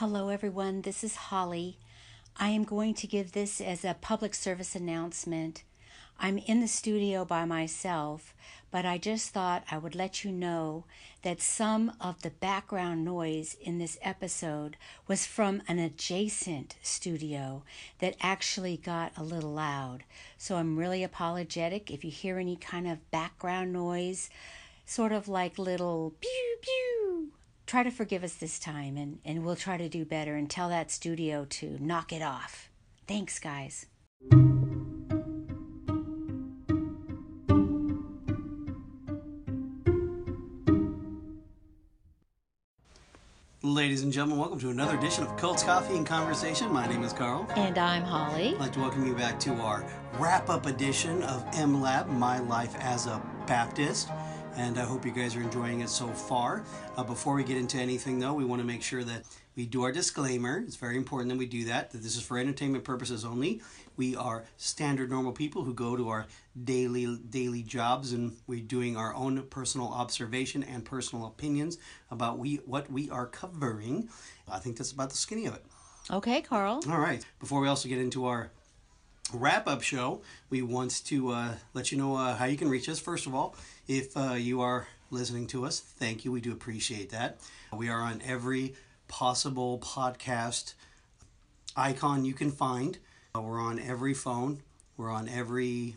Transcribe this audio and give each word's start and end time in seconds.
Hello, 0.00 0.28
everyone. 0.28 0.82
This 0.82 1.02
is 1.02 1.16
Holly. 1.16 1.76
I 2.36 2.50
am 2.50 2.62
going 2.62 2.94
to 2.94 3.08
give 3.08 3.32
this 3.32 3.60
as 3.60 3.84
a 3.84 3.96
public 4.00 4.32
service 4.32 4.76
announcement. 4.76 5.64
I'm 6.20 6.38
in 6.38 6.60
the 6.60 6.68
studio 6.68 7.24
by 7.24 7.44
myself, 7.46 8.32
but 8.70 8.86
I 8.86 8.98
just 8.98 9.30
thought 9.30 9.64
I 9.72 9.76
would 9.76 9.96
let 9.96 10.22
you 10.22 10.30
know 10.30 10.84
that 11.22 11.40
some 11.40 11.90
of 12.00 12.22
the 12.22 12.30
background 12.30 13.04
noise 13.04 13.56
in 13.60 13.78
this 13.78 13.98
episode 14.00 14.76
was 15.08 15.26
from 15.26 15.62
an 15.66 15.80
adjacent 15.80 16.76
studio 16.80 17.64
that 17.98 18.14
actually 18.20 18.76
got 18.76 19.10
a 19.16 19.24
little 19.24 19.52
loud. 19.52 20.04
So 20.36 20.58
I'm 20.58 20.78
really 20.78 21.02
apologetic 21.02 21.90
if 21.90 22.04
you 22.04 22.12
hear 22.12 22.38
any 22.38 22.54
kind 22.54 22.86
of 22.86 23.10
background 23.10 23.72
noise, 23.72 24.30
sort 24.86 25.10
of 25.10 25.26
like 25.26 25.58
little 25.58 26.14
pew 26.20 26.56
pew 26.62 27.32
try 27.68 27.82
to 27.82 27.90
forgive 27.90 28.24
us 28.24 28.34
this 28.34 28.58
time 28.58 28.96
and, 28.96 29.18
and 29.24 29.44
we'll 29.44 29.54
try 29.54 29.76
to 29.76 29.88
do 29.88 30.04
better 30.04 30.34
and 30.34 30.48
tell 30.48 30.70
that 30.70 30.90
studio 30.90 31.46
to 31.50 31.76
knock 31.78 32.12
it 32.12 32.22
off. 32.22 32.70
Thanks, 33.06 33.38
guys. 33.38 33.86
Ladies 43.62 44.02
and 44.02 44.12
gentlemen, 44.12 44.38
welcome 44.38 44.58
to 44.60 44.70
another 44.70 44.96
edition 44.96 45.24
of 45.24 45.36
Cults 45.36 45.62
Coffee 45.62 45.94
and 45.94 46.06
Conversation. 46.06 46.72
My 46.72 46.86
name 46.86 47.02
is 47.04 47.12
Carl. 47.12 47.46
And 47.54 47.76
I'm 47.76 48.02
Holly. 48.02 48.54
I'd 48.54 48.60
like 48.60 48.72
to 48.72 48.80
welcome 48.80 49.06
you 49.06 49.14
back 49.14 49.38
to 49.40 49.52
our 49.56 49.84
wrap 50.18 50.48
up 50.48 50.64
edition 50.64 51.22
of 51.24 51.44
M 51.52 51.82
Lab 51.82 52.08
My 52.08 52.38
Life 52.38 52.74
as 52.80 53.06
a 53.06 53.22
Baptist 53.46 54.08
and 54.58 54.76
I 54.76 54.82
hope 54.82 55.06
you 55.06 55.12
guys 55.12 55.36
are 55.36 55.40
enjoying 55.40 55.80
it 55.82 55.88
so 55.88 56.08
far. 56.08 56.64
Uh, 56.96 57.04
before 57.04 57.34
we 57.34 57.44
get 57.44 57.56
into 57.56 57.78
anything, 57.78 58.18
though, 58.18 58.34
we 58.34 58.44
want 58.44 58.60
to 58.60 58.66
make 58.66 58.82
sure 58.82 59.04
that 59.04 59.22
we 59.54 59.66
do 59.66 59.84
our 59.84 59.92
disclaimer. 59.92 60.58
It's 60.58 60.74
very 60.74 60.96
important 60.96 61.30
that 61.30 61.38
we 61.38 61.46
do 61.46 61.66
that, 61.66 61.92
that 61.92 62.02
this 62.02 62.16
is 62.16 62.22
for 62.22 62.38
entertainment 62.38 62.82
purposes 62.82 63.24
only. 63.24 63.62
We 63.96 64.16
are 64.16 64.44
standard 64.56 65.10
normal 65.10 65.32
people 65.32 65.62
who 65.62 65.74
go 65.74 65.96
to 65.96 66.08
our 66.08 66.26
daily 66.64 67.18
daily 67.30 67.62
jobs 67.62 68.12
and 68.12 68.36
we're 68.48 68.60
doing 68.60 68.96
our 68.96 69.14
own 69.14 69.42
personal 69.44 69.88
observation 69.88 70.64
and 70.64 70.84
personal 70.84 71.26
opinions 71.26 71.78
about 72.10 72.38
we 72.38 72.56
what 72.66 72.90
we 72.90 73.08
are 73.10 73.26
covering. 73.26 74.08
I 74.50 74.58
think 74.58 74.76
that's 74.76 74.92
about 74.92 75.10
the 75.10 75.16
skinny 75.16 75.46
of 75.46 75.54
it. 75.54 75.64
Okay, 76.10 76.40
Carl. 76.40 76.82
All 76.88 76.98
right. 76.98 77.24
Before 77.38 77.60
we 77.60 77.68
also 77.68 77.88
get 77.88 77.98
into 77.98 78.26
our 78.26 78.50
wrap 79.32 79.66
up 79.66 79.82
show, 79.82 80.22
we 80.50 80.62
want 80.62 81.04
to 81.06 81.30
uh, 81.30 81.54
let 81.74 81.92
you 81.92 81.98
know 81.98 82.16
uh, 82.16 82.36
how 82.36 82.46
you 82.46 82.56
can 82.56 82.68
reach 82.68 82.88
us. 82.88 82.98
First 82.98 83.26
of 83.26 83.34
all, 83.34 83.54
if 83.86 84.16
uh, 84.16 84.34
you 84.34 84.60
are 84.60 84.86
listening 85.10 85.46
to 85.48 85.64
us, 85.64 85.80
thank 85.80 86.24
you. 86.24 86.32
We 86.32 86.40
do 86.40 86.52
appreciate 86.52 87.10
that. 87.10 87.38
We 87.72 87.88
are 87.88 88.00
on 88.00 88.22
every 88.24 88.74
possible 89.06 89.78
podcast 89.78 90.74
icon 91.76 92.24
you 92.24 92.34
can 92.34 92.50
find. 92.50 92.98
Uh, 93.34 93.40
we're 93.40 93.60
on 93.60 93.78
every 93.78 94.14
phone. 94.14 94.62
We're 94.96 95.10
on 95.10 95.28
every 95.28 95.96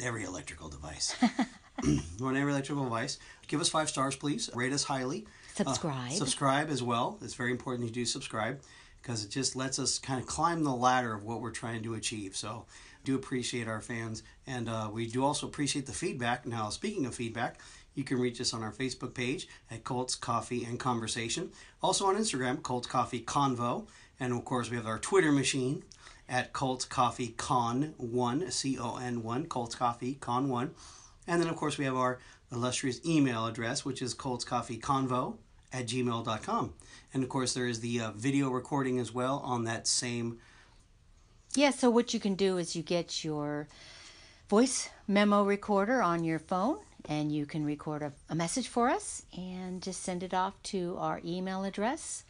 every 0.00 0.24
electrical 0.24 0.68
device. 0.68 1.14
we're 2.20 2.28
on 2.28 2.36
every 2.36 2.52
electrical 2.52 2.84
device. 2.84 3.18
Give 3.46 3.60
us 3.60 3.68
five 3.68 3.88
stars, 3.88 4.16
please. 4.16 4.50
Rate 4.54 4.72
us 4.72 4.84
highly. 4.84 5.26
Subscribe. 5.54 6.12
Uh, 6.12 6.14
subscribe 6.14 6.70
as 6.70 6.82
well. 6.82 7.18
It's 7.22 7.34
very 7.34 7.50
important 7.50 7.88
you 7.88 7.94
do 7.94 8.04
subscribe 8.04 8.60
because 9.02 9.24
it 9.24 9.30
just 9.30 9.56
lets 9.56 9.78
us 9.78 9.98
kind 9.98 10.20
of 10.20 10.26
climb 10.26 10.64
the 10.64 10.74
ladder 10.74 11.14
of 11.14 11.24
what 11.24 11.40
we're 11.40 11.50
trying 11.50 11.82
to 11.82 11.94
achieve. 11.94 12.36
So, 12.36 12.66
do 13.04 13.14
appreciate 13.14 13.68
our 13.68 13.80
fans, 13.80 14.22
and 14.46 14.68
uh, 14.68 14.90
we 14.92 15.06
do 15.06 15.24
also 15.24 15.46
appreciate 15.46 15.86
the 15.86 15.92
feedback. 15.92 16.44
Now, 16.44 16.68
speaking 16.68 17.06
of 17.06 17.14
feedback, 17.14 17.58
you 17.94 18.04
can 18.04 18.20
reach 18.20 18.40
us 18.40 18.52
on 18.52 18.62
our 18.62 18.72
Facebook 18.72 19.14
page 19.14 19.48
at 19.70 19.82
Cults 19.82 20.14
Coffee 20.14 20.64
and 20.64 20.78
Conversation. 20.78 21.50
Also 21.82 22.06
on 22.06 22.16
Instagram, 22.16 22.62
Cults 22.62 22.86
Coffee 22.86 23.20
Convo, 23.22 23.86
and 24.20 24.32
of 24.32 24.44
course 24.44 24.70
we 24.70 24.76
have 24.76 24.86
our 24.86 24.98
Twitter 24.98 25.32
machine 25.32 25.82
at 26.28 26.52
Cults 26.52 26.84
Coffee 26.84 27.34
Con 27.36 27.94
One 27.96 28.50
C 28.50 28.78
O 28.78 28.98
N 28.98 29.22
One 29.22 29.46
Cults 29.48 29.74
Coffee 29.74 30.14
Con 30.14 30.48
One, 30.48 30.74
and 31.26 31.40
then 31.40 31.48
of 31.48 31.56
course 31.56 31.78
we 31.78 31.86
have 31.86 31.96
our 31.96 32.18
illustrious 32.52 33.00
email 33.06 33.46
address, 33.46 33.84
which 33.84 34.02
is 34.02 34.14
Cults 34.14 34.44
Coffee 34.44 34.78
Convo 34.78 35.38
at 35.72 35.86
gmail.com. 35.86 36.74
And 37.14 37.22
of 37.22 37.28
course, 37.28 37.54
there 37.54 37.66
is 37.66 37.80
the 37.80 38.00
uh, 38.00 38.10
video 38.12 38.50
recording 38.50 38.98
as 38.98 39.12
well 39.12 39.40
on 39.44 39.64
that 39.64 39.86
same. 39.86 40.38
Yeah, 41.54 41.70
so 41.70 41.90
what 41.90 42.12
you 42.12 42.20
can 42.20 42.34
do 42.34 42.58
is 42.58 42.76
you 42.76 42.82
get 42.82 43.24
your 43.24 43.68
voice 44.48 44.88
memo 45.06 45.44
recorder 45.44 46.02
on 46.02 46.24
your 46.24 46.38
phone 46.38 46.78
and 47.08 47.32
you 47.32 47.46
can 47.46 47.64
record 47.64 48.02
a, 48.02 48.12
a 48.28 48.34
message 48.34 48.68
for 48.68 48.88
us 48.88 49.22
and 49.36 49.82
just 49.82 50.02
send 50.02 50.22
it 50.22 50.34
off 50.34 50.62
to 50.64 50.96
our 50.98 51.20
email 51.24 51.64
address. 51.64 52.24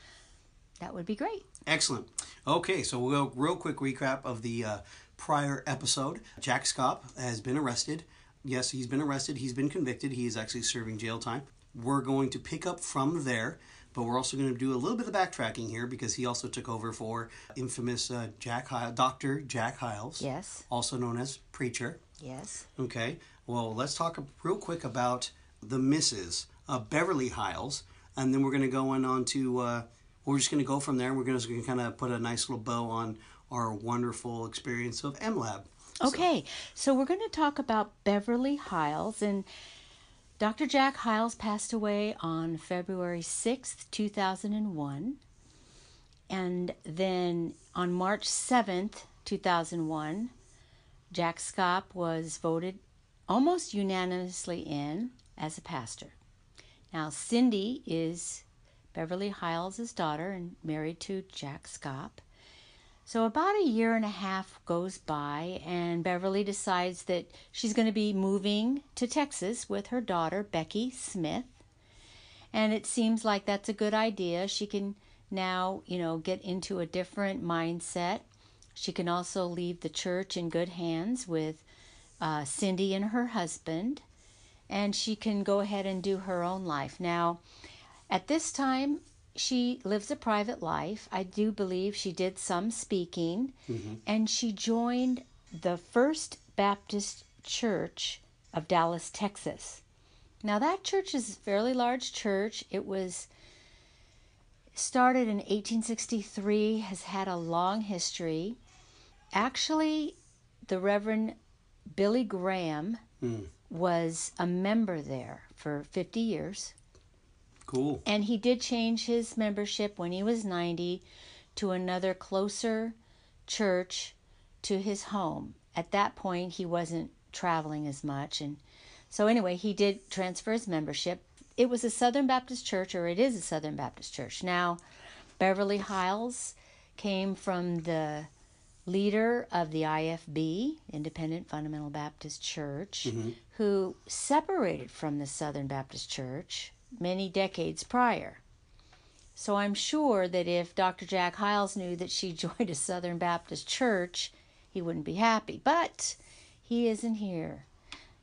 That 0.81 0.95
would 0.95 1.07
be 1.07 1.17
great. 1.17 1.45
Excellent. 1.67 2.09
Okay, 2.47 2.83
so 2.83 2.99
we'll 2.99 3.27
go 3.27 3.33
real 3.35 3.57
quick 3.57 3.77
recap 3.77 4.21
of 4.25 4.43
the 4.43 4.65
uh, 4.65 4.79
prior 5.17 5.65
episode. 5.67 6.21
Jack 6.41 6.65
Schaap 6.65 7.19
has 7.19 7.41
been 7.41 7.57
arrested. 7.57 8.05
Yes, 8.45 8.71
he's 8.71 8.87
been 8.87 9.03
arrested. 9.03 9.39
He's 9.39 9.53
been 9.53 9.69
convicted. 9.69 10.13
He 10.13 10.27
is 10.27 10.37
actually 10.37 10.63
serving 10.63 10.99
jail 10.99 11.19
time. 11.19 11.43
We're 11.75 12.01
going 12.01 12.31
to 12.31 12.39
pick 12.39 12.67
up 12.67 12.81
from 12.81 13.25
there, 13.25 13.59
but 13.93 14.03
we're 14.05 14.17
also 14.17 14.37
going 14.37 14.53
to 14.53 14.59
do 14.59 14.73
a 14.73 14.77
little 14.77 14.97
bit 14.97 15.07
of 15.07 15.15
backtracking 15.15 15.71
here 15.71 15.87
because 15.87 16.15
he 16.15 16.27
also 16.27 16.49
took 16.49 16.69
over 16.69 16.93
for 16.93 17.29
infamous 17.57 18.11
uh, 18.11 18.29
Jack 18.39 18.69
Hy- 18.69 18.91
Dr. 18.91 19.41
Jack 19.41 19.79
Hyles. 19.79 20.23
Yes. 20.23 20.65
Also 20.71 20.97
known 20.97 21.19
as 21.19 21.39
Preacher. 21.53 21.99
Yes. 22.21 22.67
Okay. 22.79 23.19
Well, 23.47 23.75
let's 23.75 23.95
talk 23.95 24.23
real 24.43 24.57
quick 24.57 24.85
about 24.85 25.31
the 25.63 25.79
Mrs. 25.79 26.47
Uh, 26.69 26.79
Beverly 26.79 27.29
Hyles, 27.29 27.85
and 28.17 28.35
then 28.35 28.43
we're 28.43 28.51
going 28.51 28.63
to 28.63 28.69
go 28.69 28.91
on, 28.91 29.05
on 29.05 29.25
to, 29.27 29.61
uh, 29.61 29.83
we're 30.25 30.39
just 30.39 30.51
going 30.51 30.63
to 30.63 30.67
go 30.67 30.81
from 30.81 30.99
there. 30.99 31.15
We're 31.15 31.25
going 31.25 31.39
to 31.39 31.63
kind 31.63 31.81
of 31.81 31.97
put 31.97 32.11
a 32.11 32.19
nice 32.19 32.49
little 32.49 32.63
bow 32.63 32.91
on 32.91 33.19
our 33.51 33.73
wonderful 33.73 34.47
experience 34.47 35.05
of 35.05 35.19
MLab. 35.21 35.63
Okay. 36.05 36.45
So, 36.75 36.93
so 36.93 36.95
we're 36.95 37.07
going 37.07 37.21
to 37.21 37.31
talk 37.31 37.59
about 37.59 37.93
Beverly 38.05 38.57
Hyles 38.57 39.23
and 39.23 39.45
Dr. 40.39 40.67
Jack 40.67 40.99
Hyles 40.99 41.35
passed 41.35 41.73
away 41.73 42.15
on 42.21 42.59
February 42.59 43.23
6th, 43.23 43.87
2001. 43.91 45.17
And 46.31 46.75
then 46.85 47.55
on 47.75 47.93
March 47.93 48.29
7th, 48.29 49.07
2001, 49.25 50.31
Jack 51.11 51.39
Schaap 51.39 51.93
was 51.93 52.39
voted 52.39 52.79
almost 53.29 53.75
unanimously 53.75 54.61
in 54.61 55.11
as 55.37 55.59
a 55.59 55.63
pastor. 55.63 56.13
Now, 56.93 57.11
Cindy 57.11 57.83
is 57.85 58.45
Beverly 58.95 59.31
Hyles' 59.31 59.93
daughter 59.93 60.31
and 60.31 60.55
married 60.63 61.01
to 61.01 61.25
Jack 61.33 61.67
Schaap. 61.67 62.21
So, 63.09 63.25
about 63.25 63.57
a 63.57 63.67
year 63.67 63.97
and 63.97 64.05
a 64.05 64.09
half 64.09 64.61
goes 64.67 64.99
by, 64.99 65.63
and 65.65 66.05
Beverly 66.05 66.45
decides 66.45 67.05
that 67.05 67.25
she's 67.51 67.73
going 67.73 67.87
to 67.87 67.91
be 67.91 68.13
moving 68.13 68.83
to 68.97 69.07
Texas 69.07 69.67
with 69.67 69.87
her 69.87 70.03
daughter, 70.03 70.43
Becky 70.43 70.91
Smith. 70.91 71.47
And 72.53 72.75
it 72.75 72.85
seems 72.85 73.25
like 73.25 73.47
that's 73.47 73.71
a 73.71 73.73
good 73.73 73.95
idea. 73.95 74.47
She 74.47 74.67
can 74.67 74.95
now, 75.31 75.81
you 75.87 75.99
know, 75.99 76.19
get 76.19 76.43
into 76.43 76.81
a 76.81 76.87
different 76.87 77.43
mindset. 77.43 78.21
She 78.75 78.93
can 78.93 79.09
also 79.09 79.47
leave 79.47 79.81
the 79.81 79.89
church 79.89 80.37
in 80.37 80.51
good 80.51 80.69
hands 80.69 81.27
with 81.27 81.65
uh, 82.21 82.45
Cindy 82.45 82.93
and 82.93 83.07
her 83.07 83.29
husband, 83.29 84.03
and 84.69 84.95
she 84.95 85.17
can 85.17 85.45
go 85.45 85.61
ahead 85.61 85.87
and 85.87 86.03
do 86.03 86.19
her 86.19 86.43
own 86.43 86.67
life. 86.67 87.01
Now, 87.01 87.41
at 88.11 88.27
this 88.27 88.53
time, 88.53 89.01
she 89.39 89.81
lives 89.85 90.11
a 90.11 90.17
private 90.17 90.63
life. 90.63 91.09
I 91.13 91.23
do 91.23 91.53
believe 91.53 91.95
she 91.95 92.13
did 92.13 92.39
some 92.39 92.71
speaking, 92.71 93.53
mm-hmm. 93.71 93.95
and 94.07 94.29
she 94.29 94.53
joined 94.53 95.23
the 95.53 95.77
First 95.77 96.39
Baptist 96.57 97.25
Church 97.43 98.21
of 98.53 98.69
Dallas, 98.69 99.11
Texas. 99.11 99.83
Now, 100.43 100.59
that 100.59 100.85
church 100.85 101.15
is 101.15 101.31
a 101.31 101.37
fairly 101.37 101.75
large 101.75 102.13
church. 102.13 102.65
It 102.71 102.87
was 102.87 103.29
started 104.75 105.29
in 105.29 105.39
1863, 105.39 106.79
has 106.81 107.03
had 107.03 107.29
a 107.29 107.37
long 107.37 107.83
history. 107.83 108.57
Actually, 109.33 110.15
the 110.69 110.79
Reverend 110.79 111.35
Billy 111.97 112.25
Graham 112.25 112.99
mm. 113.23 113.47
was 113.71 114.33
a 114.39 114.47
member 114.47 115.01
there 115.01 115.43
for 115.55 115.85
50 115.91 116.21
years. 116.21 116.75
Cool. 117.69 118.03
And 118.07 118.25
he 118.25 118.39
did 118.39 118.63
change 118.63 119.05
his 119.05 119.37
membership 119.37 119.99
when 119.99 120.11
he 120.11 120.23
was 120.23 120.43
90 120.43 121.03
to 121.57 121.71
another 121.73 122.15
closer 122.15 122.95
church 123.47 124.15
to 124.63 124.79
his 124.81 125.05
home. 125.05 125.55
At 125.77 125.91
that 125.91 126.17
point, 126.17 126.55
he 126.55 126.65
wasn't 126.65 127.11
traveling 127.31 127.87
as 127.87 128.03
much. 128.03 128.41
And 128.41 128.57
so, 129.11 129.27
anyway, 129.27 129.55
he 129.57 129.75
did 129.75 130.11
transfer 130.11 130.53
his 130.53 130.67
membership. 130.67 131.23
It 131.59 131.69
was 131.69 131.85
a 131.85 131.91
Southern 131.91 132.27
Baptist 132.27 132.65
church, 132.65 132.95
or 132.95 133.07
it 133.07 133.19
is 133.19 133.37
a 133.37 133.43
Southern 133.43 133.77
Baptist 133.77 134.15
church. 134.15 134.43
Now, 134.43 134.79
Beverly 135.39 135.77
Hyles 135.77 136.55
came 136.97 137.35
from 137.35 137.83
the 137.83 138.29
leader 138.87 139.47
of 139.53 139.73
the 139.73 139.83
IFB, 139.83 140.77
Independent 140.91 141.51
Fundamental 141.51 141.91
Baptist 141.91 142.43
Church, 142.43 143.09
mm-hmm. 143.11 143.31
who 143.59 143.95
separated 144.07 144.91
from 144.91 145.19
the 145.19 145.27
Southern 145.27 145.67
Baptist 145.67 146.09
Church 146.09 146.73
many 146.99 147.29
decades 147.29 147.85
prior. 147.85 148.39
So 149.35 149.57
I'm 149.57 149.75
sure 149.75 150.27
that 150.27 150.49
if 150.49 150.75
Dr. 150.75 151.07
Jack 151.07 151.37
Hyles 151.37 151.77
knew 151.77 151.95
that 151.97 152.11
she 152.11 152.33
joined 152.45 152.71
a 152.71 152.75
Southern 152.75 153.19
Baptist 153.19 153.69
church, 153.69 154.33
he 154.69 154.83
wouldn't 154.83 155.05
be 155.05 155.15
happy. 155.15 155.61
But 155.63 156.17
he 156.63 156.89
isn't 156.89 157.17
here 157.17 157.67